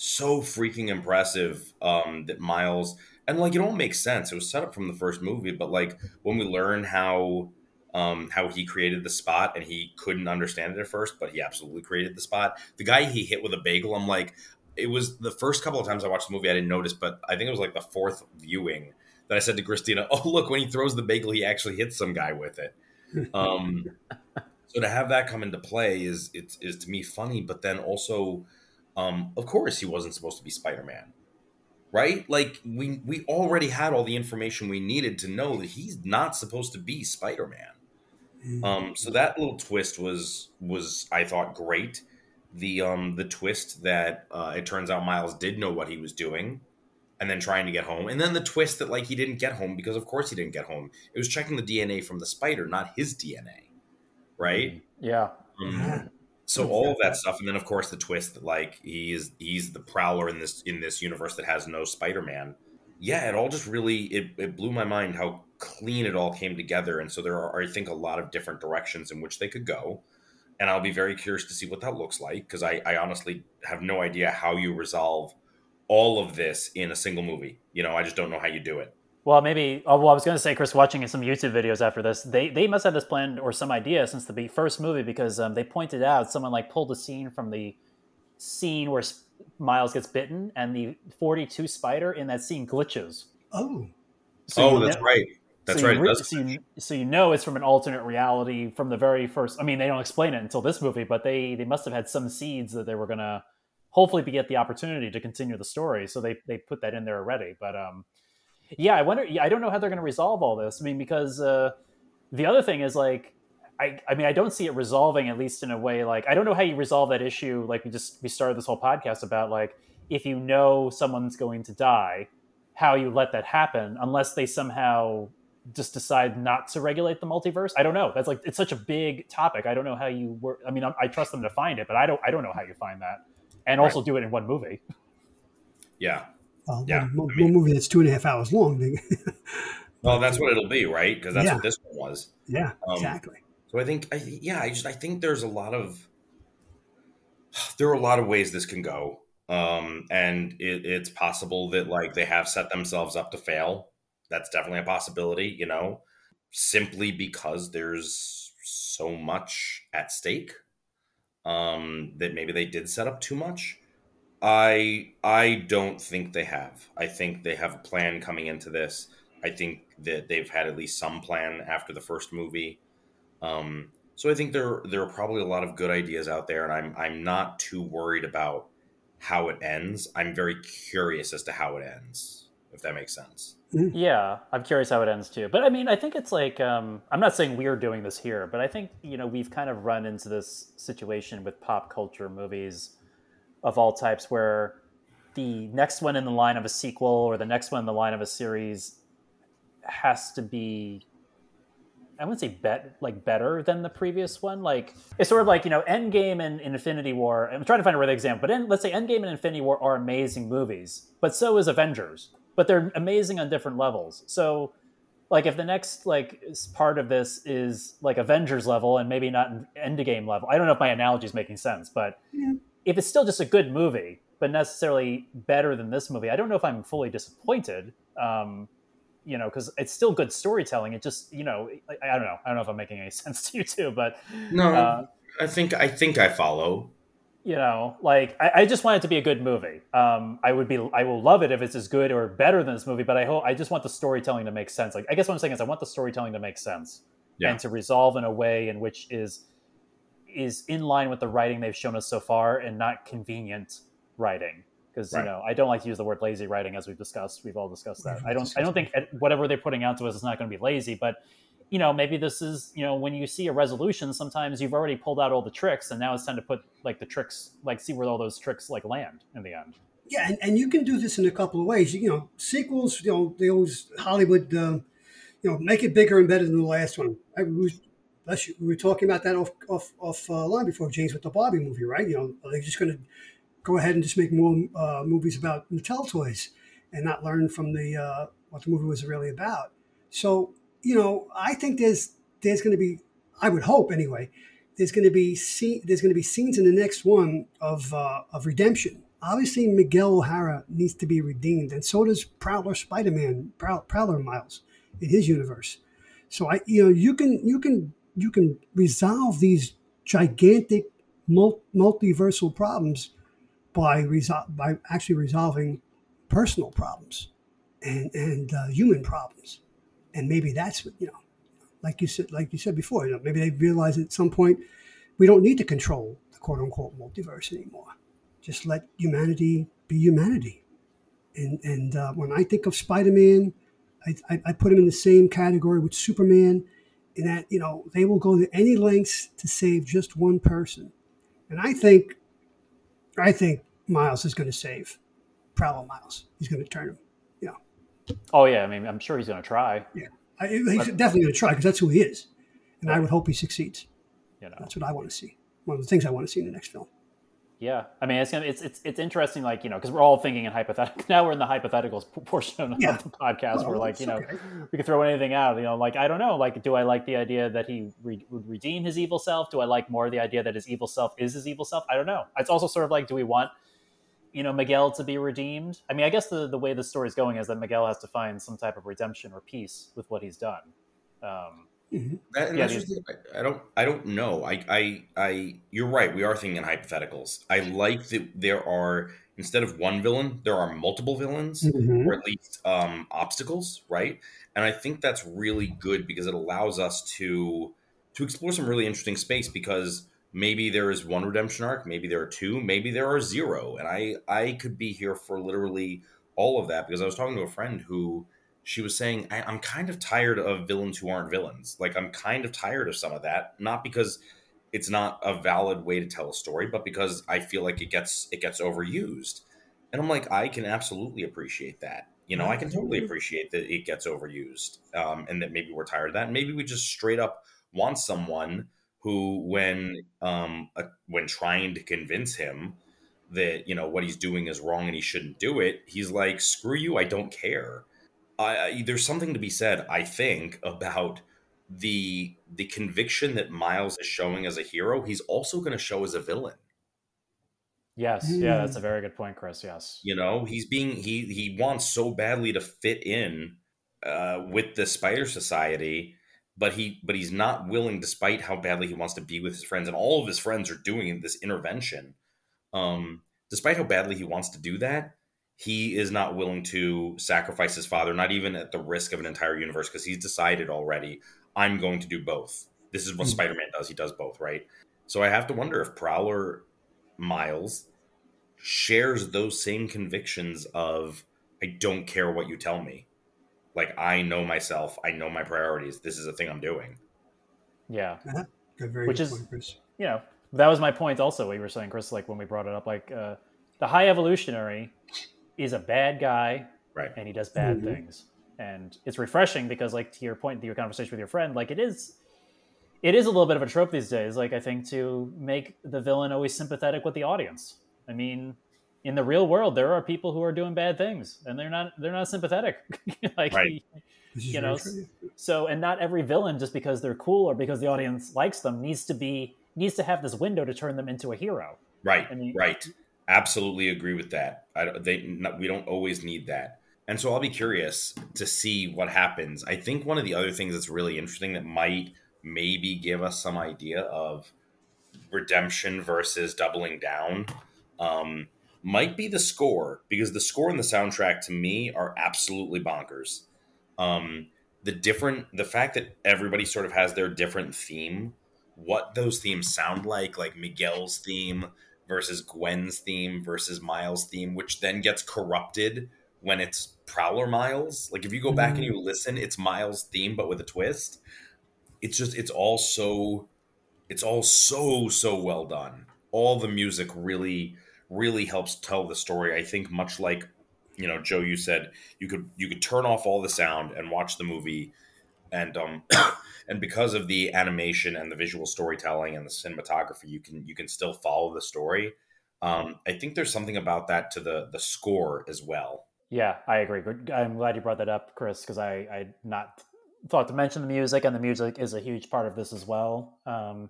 [0.00, 2.96] so freaking impressive um that Miles
[3.26, 4.32] and like it all makes sense.
[4.32, 7.50] It was set up from the first movie, but like when we learn how
[7.94, 11.40] um, how he created the spot and he couldn't understand it at first, but he
[11.40, 12.58] absolutely created the spot.
[12.76, 14.34] The guy he hit with a bagel, I'm like,
[14.76, 17.20] it was the first couple of times I watched the movie I didn't notice, but
[17.28, 18.92] I think it was like the fourth viewing
[19.28, 21.96] that I said to Christina, "Oh, look, when he throws the bagel, he actually hits
[21.96, 22.74] some guy with it."
[23.34, 23.86] Um,
[24.68, 27.78] so to have that come into play is it's is to me funny, but then
[27.78, 28.46] also,
[28.98, 31.12] um, of course, he wasn't supposed to be Spider Man,
[31.92, 32.28] right?
[32.28, 36.36] Like we we already had all the information we needed to know that he's not
[36.36, 37.60] supposed to be Spider Man.
[38.44, 38.64] Mm-hmm.
[38.64, 42.02] Um, so that little twist was was I thought great.
[42.52, 46.12] The um the twist that uh, it turns out Miles did know what he was
[46.12, 46.60] doing
[47.20, 48.08] and then trying to get home.
[48.08, 50.52] And then the twist that like he didn't get home because of course he didn't
[50.52, 50.90] get home.
[51.14, 53.68] It was checking the dna from the spider not his dna
[54.38, 54.76] right?
[54.76, 55.28] Mm, yeah.
[55.60, 56.10] Um,
[56.48, 59.32] so all of that stuff and then of course the twist that like he is
[59.38, 62.54] he's the prowler in this in this universe that has no spider-man
[62.98, 66.56] yeah it all just really it, it blew my mind how clean it all came
[66.56, 69.48] together and so there are i think a lot of different directions in which they
[69.48, 70.02] could go
[70.60, 73.44] and I'll be very curious to see what that looks like because I, I honestly
[73.64, 75.34] have no idea how you resolve
[75.86, 77.60] all of this in a single movie.
[77.72, 78.94] You know, I just don't know how you do it.
[79.28, 79.82] Well, maybe.
[79.84, 82.48] Oh, well, I was going to say, Chris, watching some YouTube videos after this, they
[82.48, 85.64] they must have this plan or some idea since the first movie because um, they
[85.64, 87.76] pointed out someone like pulled a scene from the
[88.38, 89.02] scene where
[89.58, 93.26] Miles gets bitten and the 42 spider in that scene glitches.
[93.52, 93.86] Oh.
[94.46, 95.26] So oh, that's know, right.
[95.66, 95.98] That's so right.
[95.98, 99.60] You, so, you, so you know it's from an alternate reality from the very first.
[99.60, 102.08] I mean, they don't explain it until this movie, but they they must have had
[102.08, 103.44] some seeds that they were gonna
[103.90, 106.06] hopefully get the opportunity to continue the story.
[106.06, 107.56] So they they put that in there already.
[107.60, 108.06] But um,
[108.76, 109.24] yeah, I wonder.
[109.24, 110.80] Yeah, I don't know how they're gonna resolve all this.
[110.80, 111.72] I mean, because uh,
[112.32, 113.34] the other thing is like.
[113.80, 116.34] I, I mean, I don't see it resolving at least in a way like I
[116.34, 117.64] don't know how you resolve that issue.
[117.68, 119.78] Like we just we started this whole podcast about like
[120.10, 122.26] if you know someone's going to die,
[122.74, 125.28] how you let that happen unless they somehow
[125.74, 127.72] just decide not to regulate the multiverse.
[127.76, 128.12] I don't know.
[128.14, 129.66] That's like it's such a big topic.
[129.66, 130.60] I don't know how you work.
[130.66, 132.20] I mean, I, I trust them to find it, but I don't.
[132.26, 133.24] I don't know how you find that,
[133.66, 134.80] and also do it in one movie.
[135.98, 136.26] Yeah.
[136.68, 137.06] Well, yeah.
[137.14, 138.78] One, I mean, movie that's two and a half hours long.
[140.02, 141.16] well, that's what it'll be, right?
[141.16, 141.54] Because that's yeah.
[141.54, 142.28] what this one was.
[142.46, 142.72] Yeah.
[142.86, 143.36] Um, exactly.
[143.68, 146.06] So I think, I, yeah, I just I think there's a lot of
[147.78, 149.20] there are a lot of ways this can go.
[149.48, 153.88] Um, and it, it's possible that like they have set themselves up to fail.
[154.28, 156.02] That's definitely a possibility, you know,
[156.50, 160.52] simply because there's so much at stake
[161.46, 163.78] um, that maybe they did set up too much.
[164.40, 166.88] I I don't think they have.
[166.96, 169.08] I think they have a plan coming into this.
[169.42, 172.78] I think that they've had at least some plan after the first movie.
[173.42, 176.64] Um, so I think there there are probably a lot of good ideas out there,
[176.64, 178.66] and I'm I'm not too worried about
[179.18, 180.08] how it ends.
[180.14, 183.56] I'm very curious as to how it ends, if that makes sense.
[183.74, 183.96] Mm-hmm.
[183.96, 185.48] Yeah, I'm curious how it ends too.
[185.48, 188.46] But I mean, I think it's like um, I'm not saying we're doing this here,
[188.46, 192.28] but I think you know we've kind of run into this situation with pop culture
[192.28, 192.97] movies
[193.62, 194.76] of all types where
[195.34, 197.92] the next one in the line of a sequel or the next one in the
[197.92, 198.96] line of a series
[199.82, 201.06] has to be
[202.18, 204.62] I wouldn't say bet like better than the previous one.
[204.62, 207.48] Like it's sort of like you know Endgame and, and Infinity War.
[207.48, 209.80] I'm trying to find a really example, but in, let's say Endgame and Infinity War
[209.82, 212.30] are amazing movies, but so is Avengers.
[212.56, 214.24] But they're amazing on different levels.
[214.26, 214.72] So,
[215.30, 216.42] like if the next like
[216.74, 220.72] part of this is like Avengers level and maybe not Endgame level, I don't know
[220.72, 222.54] if my analogy is making sense, but yeah.
[222.88, 226.48] If it's still just a good movie, but necessarily better than this movie, I don't
[226.48, 227.92] know if I'm fully disappointed.
[228.20, 228.66] Um,
[229.26, 230.94] you know, because it's still good storytelling.
[230.94, 232.38] It just, you know, I, I, don't know.
[232.42, 234.18] I don't know if I'm making any sense to you too, but
[234.50, 235.06] no, uh,
[235.38, 236.90] I think I think I follow.
[237.44, 239.82] You know, like I, I, just want it to be a good movie.
[239.92, 242.74] Um, I would be, I will love it if it's as good or better than
[242.74, 243.02] this movie.
[243.02, 244.94] But I hope I just want the storytelling to make sense.
[244.94, 247.02] Like I guess what I'm saying is I want the storytelling to make sense
[247.38, 247.50] yeah.
[247.50, 249.44] and to resolve in a way in which is
[250.34, 253.80] is in line with the writing they've shown us so far and not convenient
[254.16, 254.64] writing
[254.98, 255.20] because right.
[255.20, 257.44] you know I don't like to use the word lazy writing as we've discussed.
[257.44, 258.20] We've all discussed that.
[258.26, 258.52] I don't.
[258.56, 260.94] I don't think whatever they're putting out to us is not going to be lazy,
[260.94, 261.24] but
[261.70, 264.96] you know maybe this is you know when you see a resolution, sometimes you've already
[264.96, 267.80] pulled out all the tricks, and now it's time to put like the tricks, like
[267.80, 269.74] see where all those tricks like land in the end.
[270.08, 271.94] Yeah, and, and you can do this in a couple of ways.
[271.94, 273.02] You know, sequels.
[273.02, 274.54] You know, they always Hollywood.
[274.54, 274.84] Um,
[275.42, 277.16] you know, make it bigger and better than the last one.
[277.36, 277.42] I,
[278.28, 281.30] we, we were talking about that off off off uh, line before James with the
[281.30, 282.06] Barbie movie, right?
[282.08, 282.98] You know, are they just going to
[283.62, 286.50] go ahead and just make more uh, movies about Mattel toys
[286.92, 289.72] and not learn from the uh, what the movie was really about.
[290.10, 292.12] So you know, I think there's
[292.42, 293.00] there's going to be,
[293.42, 294.30] I would hope anyway,
[294.76, 297.92] there's going to be see, there's going to be scenes in the next one of
[297.92, 299.02] uh, of redemption.
[299.20, 304.62] Obviously, Miguel O'Hara needs to be redeemed, and so does Prowler Spider-Man, Prowler Miles
[305.00, 305.78] in his universe.
[306.28, 307.92] So I, you know, you can you can
[308.22, 310.86] you can resolve these gigantic
[311.28, 313.10] multiversal problems
[313.72, 315.80] by resol- by actually resolving
[316.28, 317.28] personal problems
[317.82, 319.60] and and uh, human problems,
[320.14, 321.20] and maybe that's what you know,
[321.82, 324.58] like you said, like you said before, you know, maybe they realize at some point
[325.18, 327.96] we don't need to control the quote unquote multiverse anymore.
[328.40, 330.64] Just let humanity be humanity.
[331.36, 333.52] And and uh, when I think of Spider Man,
[334.06, 336.64] I, I, I put him in the same category with Superman,
[337.26, 340.92] that you know they will go to any lengths to save just one person.
[341.50, 342.16] And I think
[343.18, 344.98] I think Miles is going to save
[345.54, 346.26] Prowler Miles.
[346.38, 346.98] He's going to turn him.
[347.40, 348.14] Yeah.
[348.32, 349.84] Oh yeah, I mean, I'm sure he's going to try.
[349.94, 350.06] Yeah,
[350.40, 352.28] I, he's but, definitely going to try because that's who he is,
[352.80, 352.96] and right.
[352.96, 353.86] I would hope he succeeds.
[354.40, 355.36] You know, that's what I want to see.
[355.64, 356.86] One of the things I want to see in the next film.
[357.60, 360.44] Yeah, I mean, it's it's it's, it's interesting, like you know, because we're all thinking
[360.44, 361.04] in hypothetical.
[361.08, 362.98] Now we're in the hypotheticals portion of yeah.
[362.98, 363.56] the podcast.
[363.56, 364.36] Well, we're like, you know, okay.
[364.70, 365.56] we can throw anything out.
[365.56, 368.24] You know, like I don't know, like, do I like the idea that he re-
[368.30, 369.50] would redeem his evil self?
[369.50, 371.84] Do I like more the idea that his evil self is his evil self?
[371.90, 372.24] I don't know.
[372.38, 373.50] It's also sort of like, do we want
[374.32, 375.80] you know Miguel to be redeemed.
[375.90, 377.98] I mean, I guess the the way the story is going is that Miguel has
[377.98, 380.60] to find some type of redemption or peace with what he's done.
[381.22, 382.16] Um, mm-hmm.
[382.32, 382.92] that, yeah, just,
[383.34, 384.44] I don't I don't know.
[384.44, 386.14] I, I I you're right.
[386.14, 387.44] We are thinking in hypotheticals.
[387.48, 392.08] I like that there are instead of one villain, there are multiple villains mm-hmm.
[392.08, 394.18] or at least um, obstacles, right?
[394.56, 397.72] And I think that's really good because it allows us to
[398.14, 402.20] to explore some really interesting space because maybe there is one redemption arc maybe there
[402.20, 406.02] are two maybe there are zero and i i could be here for literally
[406.36, 408.26] all of that because i was talking to a friend who
[408.68, 412.10] she was saying I, i'm kind of tired of villains who aren't villains like i'm
[412.10, 414.18] kind of tired of some of that not because
[414.72, 417.90] it's not a valid way to tell a story but because i feel like it
[417.90, 419.40] gets it gets overused
[419.92, 423.72] and i'm like i can absolutely appreciate that you know i can totally appreciate that
[423.72, 426.86] it gets overused um, and that maybe we're tired of that and maybe we just
[426.86, 428.68] straight up want someone
[429.00, 432.74] who, when um, uh, when trying to convince him
[433.30, 436.40] that you know what he's doing is wrong and he shouldn't do it, he's like,
[436.40, 436.96] "Screw you!
[436.96, 437.84] I don't care."
[438.38, 441.20] I, there's something to be said, I think, about
[441.68, 445.02] the the conviction that Miles is showing as a hero.
[445.02, 446.56] He's also going to show as a villain.
[447.96, 448.40] Yes, mm.
[448.40, 449.64] yeah, that's a very good point, Chris.
[449.64, 453.56] Yes, you know, he's being he he wants so badly to fit in
[454.06, 456.14] uh, with the Spider Society,
[456.56, 459.64] but he but he's not willing, despite how badly he wants to be with his
[459.64, 462.14] friends, and all of his friends are doing this intervention.
[462.72, 465.16] Um, despite how badly he wants to do that,
[465.60, 469.26] he is not willing to sacrifice his father, not even at the risk of an
[469.26, 471.20] entire universe, because he's decided already,
[471.56, 472.68] I'm going to do both.
[472.92, 473.32] This is what mm-hmm.
[473.32, 473.88] Spider Man does.
[473.88, 474.64] He does both, right?
[475.08, 476.62] So I have to wonder if Prowler
[477.16, 477.86] Miles
[478.56, 481.24] shares those same convictions of,
[481.60, 483.08] I don't care what you tell me.
[483.74, 485.98] Like, I know myself, I know my priorities.
[485.98, 486.98] This is a thing I'm doing.
[487.88, 488.18] Yeah.
[488.28, 488.44] Uh-huh.
[489.06, 490.20] Which is, point, you know,
[490.52, 492.74] that was my point also, what you were saying, Chris, like when we brought it
[492.74, 493.34] up, like, uh,
[493.80, 494.92] the high evolutionary
[495.58, 497.10] is a bad guy, right?
[497.16, 497.86] And he does bad mm-hmm.
[497.86, 498.24] things,
[498.58, 501.70] and it's refreshing because, like, to your point, to your conversation with your friend, like
[501.70, 502.14] it is,
[503.02, 504.36] it is a little bit of a trope these days.
[504.36, 507.76] Like, I think to make the villain always sympathetic with the audience.
[508.08, 508.56] I mean,
[509.04, 511.92] in the real world, there are people who are doing bad things, and they're not
[511.98, 512.78] they're not sympathetic.
[513.36, 513.82] like, right.
[514.34, 514.78] you know,
[515.34, 518.80] so and not every villain just because they're cool or because the audience likes them
[518.80, 521.76] needs to be needs to have this window to turn them into a hero.
[522.04, 522.26] Right.
[522.30, 522.86] I mean, right
[523.28, 524.64] absolutely agree with that.
[524.74, 528.88] I, they not, we don't always need that, and so I'll be curious to see
[528.92, 529.64] what happens.
[529.64, 532.12] I think one of the other things that's really interesting that might
[532.42, 534.52] maybe give us some idea of
[535.30, 537.46] redemption versus doubling down
[537.98, 538.48] um,
[538.82, 543.42] might be the score because the score and the soundtrack to me are absolutely bonkers.
[543.98, 544.48] Um,
[544.84, 548.34] the different the fact that everybody sort of has their different theme,
[548.76, 551.66] what those themes sound like, like Miguel's theme
[552.08, 556.08] versus Gwen's theme versus Miles' theme, which then gets corrupted
[556.40, 558.10] when it's Prowler Miles.
[558.12, 561.20] Like if you go back and you listen, it's Miles' theme but with a twist.
[562.00, 563.48] It's just it's all so
[564.08, 566.06] it's all so so well done.
[566.32, 567.76] All the music really
[568.08, 569.54] really helps tell the story.
[569.54, 570.48] I think much like
[570.96, 574.10] you know Joe you said you could you could turn off all the sound and
[574.10, 574.92] watch the movie
[575.52, 576.02] and um
[576.68, 580.74] and because of the animation and the visual storytelling and the cinematography you can you
[580.74, 582.12] can still follow the story
[582.62, 586.78] um i think there's something about that to the the score as well yeah i
[586.78, 587.02] agree
[587.34, 589.82] i'm glad you brought that up chris because i i not
[590.28, 592.86] thought to mention the music and the music is a huge part of this as
[592.86, 593.88] well um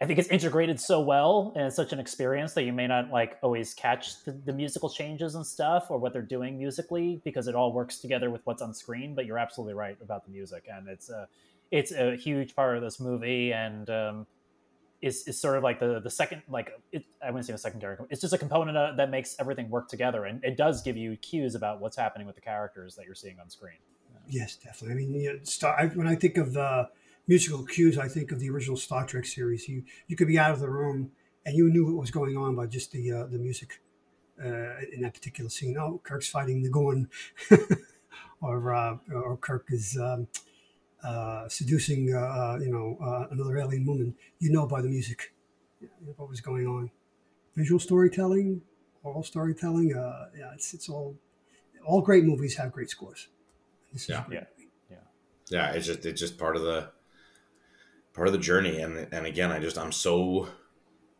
[0.00, 3.10] I think it's integrated so well and it's such an experience that you may not
[3.10, 7.46] like always catch the, the, musical changes and stuff or what they're doing musically because
[7.46, 9.14] it all works together with what's on screen.
[9.14, 11.28] But you're absolutely right about the music, and it's a
[11.74, 14.26] it's a huge part of this movie, and um,
[15.02, 17.96] is is sort of like the the second like it, I wouldn't say a secondary.
[18.10, 21.16] It's just a component uh, that makes everything work together, and it does give you
[21.16, 23.78] cues about what's happening with the characters that you're seeing on screen.
[24.28, 24.92] Yes, definitely.
[24.92, 26.86] I mean, you know, Star, I, when I think of uh,
[27.26, 29.68] musical cues, I think of the original Star Trek series.
[29.68, 31.10] You you could be out of the room
[31.44, 33.80] and you knew what was going on by just the uh, the music
[34.40, 35.76] uh, in that particular scene.
[35.76, 37.10] Oh, Kirk's fighting the Gorn,
[38.40, 40.28] or uh, or Kirk is um,
[41.04, 44.14] uh, seducing uh, uh, you know another alien woman.
[44.38, 45.34] You know by the music
[46.16, 46.90] what was going on.
[47.56, 48.62] Visual storytelling,
[49.02, 49.90] oral storytelling.
[49.90, 51.16] yeah, it's it's all
[51.84, 53.28] all great movies have great scores.
[54.08, 54.24] yeah.
[54.30, 54.44] yeah.
[55.50, 56.90] Yeah, it's just it's just part of the
[58.14, 60.48] part of the journey and and again i just i'm so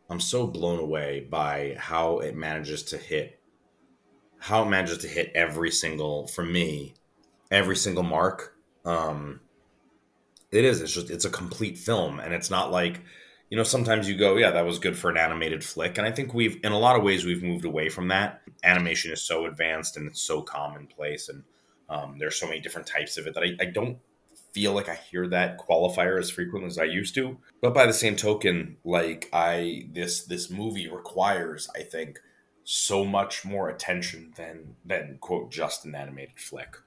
[0.09, 3.39] i'm so blown away by how it manages to hit
[4.39, 6.95] how it manages to hit every single for me
[7.51, 8.55] every single mark
[8.85, 9.41] um
[10.55, 13.01] it is it's just it's a complete film and it's not like
[13.49, 16.11] you know sometimes you go yeah that was good for an animated flick and i
[16.11, 19.45] think we've in a lot of ways we've moved away from that animation is so
[19.45, 21.43] advanced and it's so commonplace and
[21.89, 23.99] um, there's so many different types of it that I, I don't
[24.55, 27.37] feel like I hear that qualifier as frequently as I used to.
[27.61, 32.19] But by the same token, like I this this movie requires, I think,
[32.63, 36.77] so much more attention than than quote just an animated flick.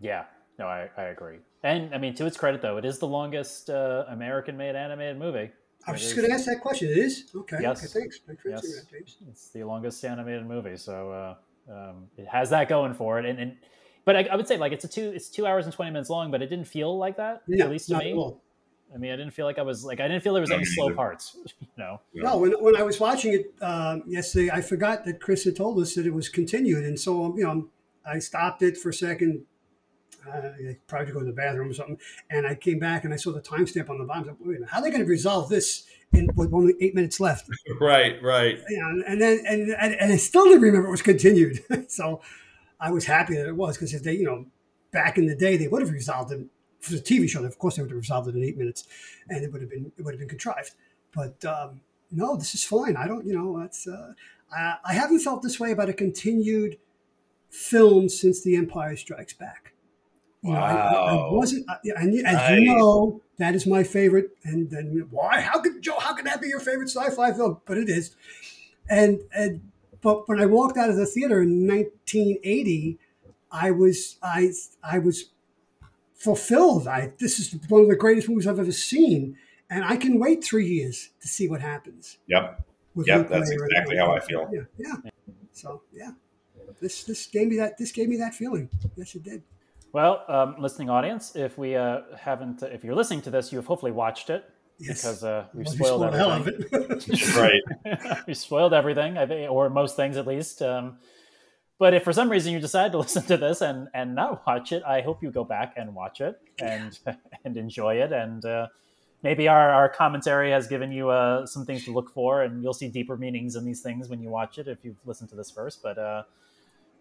[0.00, 0.24] Yeah,
[0.62, 1.38] no, I, I agree.
[1.62, 5.50] And I mean, to its credit, though, it is the longest uh, American-made animated movie.
[5.86, 6.88] I was it just going to ask that question.
[6.90, 7.58] It is okay.
[7.60, 7.78] Yes.
[7.78, 8.20] Okay, thanks.
[8.26, 8.84] thanks yes.
[9.28, 13.26] It's the longest animated movie, so uh, um, it has that going for it.
[13.26, 13.56] And, and
[14.04, 16.10] but I, I, would say like it's a two it's two hours and 20 minutes
[16.10, 18.12] long but it didn't feel like that yeah, at least to me
[18.92, 20.64] i mean i didn't feel like i was like i didn't feel there was any
[20.64, 25.04] slow parts you know no when, when i was watching it um, yesterday i forgot
[25.04, 27.68] that chris had told us that it was continued and so um, you know
[28.04, 29.44] i stopped it for a second
[30.30, 31.98] uh, probably to go to the bathroom or something
[32.30, 34.78] and i came back and i saw the timestamp on the bottom like, Wait how
[34.78, 37.48] are they going to resolve this in with only eight minutes left
[37.80, 41.64] right right yeah and then and, and, and i still didn't remember it was continued
[41.88, 42.20] so
[42.82, 44.44] I was happy that it was because if they, you know,
[44.90, 46.44] back in the day, they would have resolved it
[46.80, 47.44] for the TV show.
[47.44, 48.88] Of course, they would have resolved it in eight minutes,
[49.28, 50.72] and it would have been it would have been contrived.
[51.14, 52.96] But um, no, this is fine.
[52.96, 53.86] I don't, you know, it's.
[53.86, 54.14] Uh,
[54.52, 56.78] I, I haven't felt this way about a continued
[57.50, 59.71] film since The Empire Strikes Back.
[60.42, 60.60] You wow.
[60.60, 62.60] I, I, wasn't, and as nice.
[62.60, 64.30] you know, that is my favorite.
[64.42, 65.40] And then why?
[65.40, 65.98] How could Joe?
[65.98, 67.60] How could that be your favorite sci-fi film?
[67.64, 68.16] But it is.
[68.90, 69.70] And and
[70.00, 72.98] but when I walked out of the theater in 1980,
[73.52, 74.50] I was I
[74.82, 75.30] I was
[76.14, 76.88] fulfilled.
[76.88, 79.36] I this is one of the greatest movies I've ever seen,
[79.70, 82.18] and I can wait three years to see what happens.
[82.26, 82.64] Yep.
[82.96, 83.28] Yep.
[83.28, 84.50] That's exactly how I feel.
[84.52, 84.62] Yeah.
[84.76, 85.10] Yeah.
[85.52, 86.10] So yeah,
[86.80, 88.68] this this gave me that this gave me that feeling.
[88.96, 89.42] Yes, it did.
[89.92, 93.66] Well, um, listening audience, if we uh, haven't, if you're listening to this, you have
[93.66, 94.44] hopefully watched it
[94.78, 95.02] yes.
[95.02, 96.86] because uh, we've well, spoiled everything.
[96.90, 97.36] It.
[97.36, 98.22] right.
[98.26, 100.62] we spoiled everything, I think, or most things at least.
[100.62, 100.98] Um,
[101.78, 104.72] but if for some reason you decide to listen to this and and not watch
[104.72, 106.98] it, I hope you go back and watch it and
[107.44, 108.12] and enjoy it.
[108.12, 108.68] And uh,
[109.22, 112.72] maybe our, our commentary has given you uh, some things to look for, and you'll
[112.72, 115.50] see deeper meanings in these things when you watch it if you've listened to this
[115.50, 115.82] first.
[115.82, 116.22] But uh,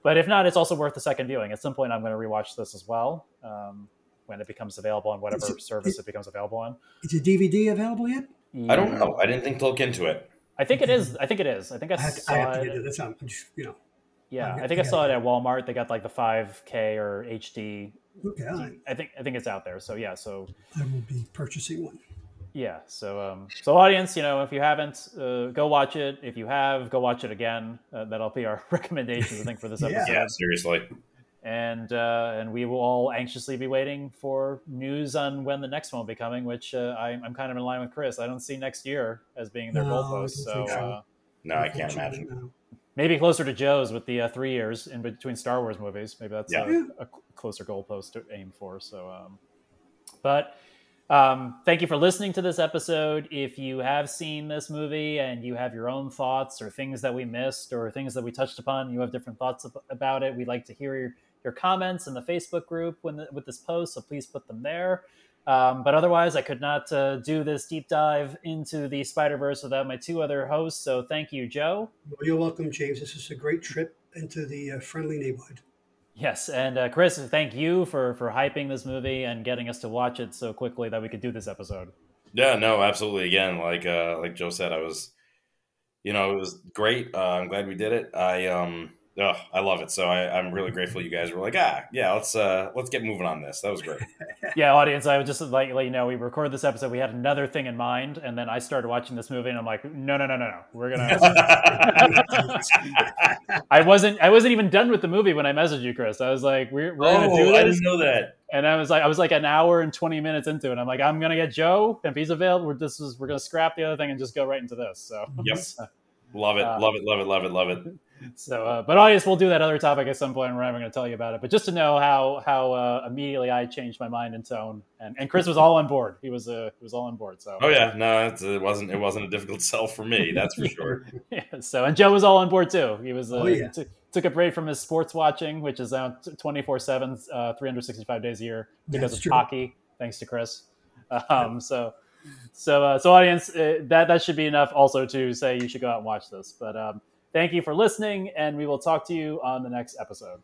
[0.03, 1.51] but if not, it's also worth a second viewing.
[1.51, 3.87] At some point, I'm going to rewatch this as well um,
[4.25, 6.75] when it becomes available on whatever it, service it, it, becomes available on.
[7.03, 8.25] Is a DVD available yet?
[8.69, 9.15] I don't know.
[9.17, 10.29] I didn't think to look into it.
[10.57, 11.15] I think it is.
[11.17, 11.71] I think it is.
[11.71, 12.83] I think I, I have saw I have to get it.
[12.83, 13.75] That's I'm just, you know.
[14.29, 15.65] Yeah, I think I saw it at Walmart.
[15.65, 17.91] They got like the 5K or HD.
[18.25, 19.79] Okay, I think I think it's out there.
[19.79, 20.47] So yeah, so
[20.77, 21.99] I will be purchasing one.
[22.53, 22.79] Yeah.
[22.87, 26.19] So, um, so audience, you know, if you haven't, uh, go watch it.
[26.21, 27.79] If you have, go watch it again.
[27.93, 30.11] Uh, that'll be our recommendations, I think, for this episode.
[30.11, 30.87] yeah, seriously.
[31.43, 35.91] And uh, and we will all anxiously be waiting for news on when the next
[35.91, 36.45] one will be coming.
[36.45, 38.19] Which uh, I, am kind of in line with Chris.
[38.19, 40.31] I don't see next year as being their no, goalpost.
[40.31, 41.01] So, uh,
[41.43, 42.27] no, I can't imagine.
[42.29, 42.51] No.
[42.95, 46.17] Maybe closer to Joe's with the uh, three years in between Star Wars movies.
[46.19, 46.83] Maybe that's yeah.
[46.99, 48.79] a, a, closer goalpost to aim for.
[48.79, 49.39] So, um,
[50.21, 50.57] but
[51.11, 53.27] um, thank you for listening to this episode.
[53.31, 57.13] If you have seen this movie and you have your own thoughts or things that
[57.13, 60.47] we missed or things that we touched upon, you have different thoughts about it, we'd
[60.47, 63.99] like to hear your, your comments in the Facebook group the, with this post, so
[63.99, 65.03] please put them there.
[65.47, 69.63] Um, but otherwise, I could not uh, do this deep dive into the Spider Verse
[69.63, 70.81] without my two other hosts.
[70.81, 71.89] So thank you, Joe.
[72.21, 72.99] You're welcome, James.
[72.99, 75.59] This is a great trip into the uh, friendly neighborhood.
[76.21, 79.89] Yes, and uh, Chris, thank you for for hyping this movie and getting us to
[79.89, 81.93] watch it so quickly that we could do this episode.
[82.31, 83.25] Yeah, no, absolutely.
[83.25, 85.11] Again, like uh, like Joe said, I was,
[86.03, 87.15] you know, it was great.
[87.15, 88.11] Uh, I'm glad we did it.
[88.13, 89.91] I um, Oh, I love it.
[89.91, 93.03] So I, am really grateful you guys were like, ah, yeah, let's uh let's get
[93.03, 93.59] moving on this.
[93.59, 93.99] That was great.
[94.55, 96.93] yeah, audience, I would just like let you know we recorded this episode.
[96.93, 99.65] We had another thing in mind, and then I started watching this movie, and I'm
[99.65, 101.09] like, no, no, no, no, no, we're gonna.
[103.71, 106.21] I wasn't I wasn't even done with the movie when I messaged you, Chris.
[106.21, 107.57] I was like, we're, we're gonna oh, do this.
[107.57, 108.37] I didn't know that.
[108.53, 110.77] And I was like, I was like an hour and 20 minutes into it.
[110.77, 112.67] I'm like, I'm gonna get Joe if he's available.
[112.67, 114.99] We're this is we're gonna scrap the other thing and just go right into this.
[114.99, 115.57] So yep.
[116.33, 117.93] love it, uh, love it, love it, love it, love it
[118.35, 120.49] so, uh, but audience, we'll do that other topic at some point.
[120.49, 121.41] And we're never going to tell you about it.
[121.41, 125.15] But just to know how how uh, immediately I changed my mind and tone, and,
[125.19, 126.17] and Chris was all on board.
[126.21, 127.41] He was uh, he was all on board.
[127.41, 127.57] So.
[127.61, 130.31] Oh yeah, no, it wasn't it wasn't a difficult sell for me.
[130.33, 131.05] That's for sure.
[131.31, 131.43] yeah.
[131.59, 132.97] So and Joe was all on board too.
[133.03, 133.31] He was.
[133.31, 133.67] Uh, oh, yeah.
[133.69, 138.21] T- took a break from his sports watching, which is now 24 7, uh, 365
[138.21, 139.31] days a year because That's of true.
[139.31, 140.63] hockey, thanks to Chris.
[141.29, 141.93] Um, so,
[142.53, 145.81] so, uh, so audience, uh, that, that should be enough also to say you should
[145.81, 146.53] go out and watch this.
[146.57, 147.01] But um,
[147.33, 150.41] Thank you for listening, and we will talk to you on the next episode.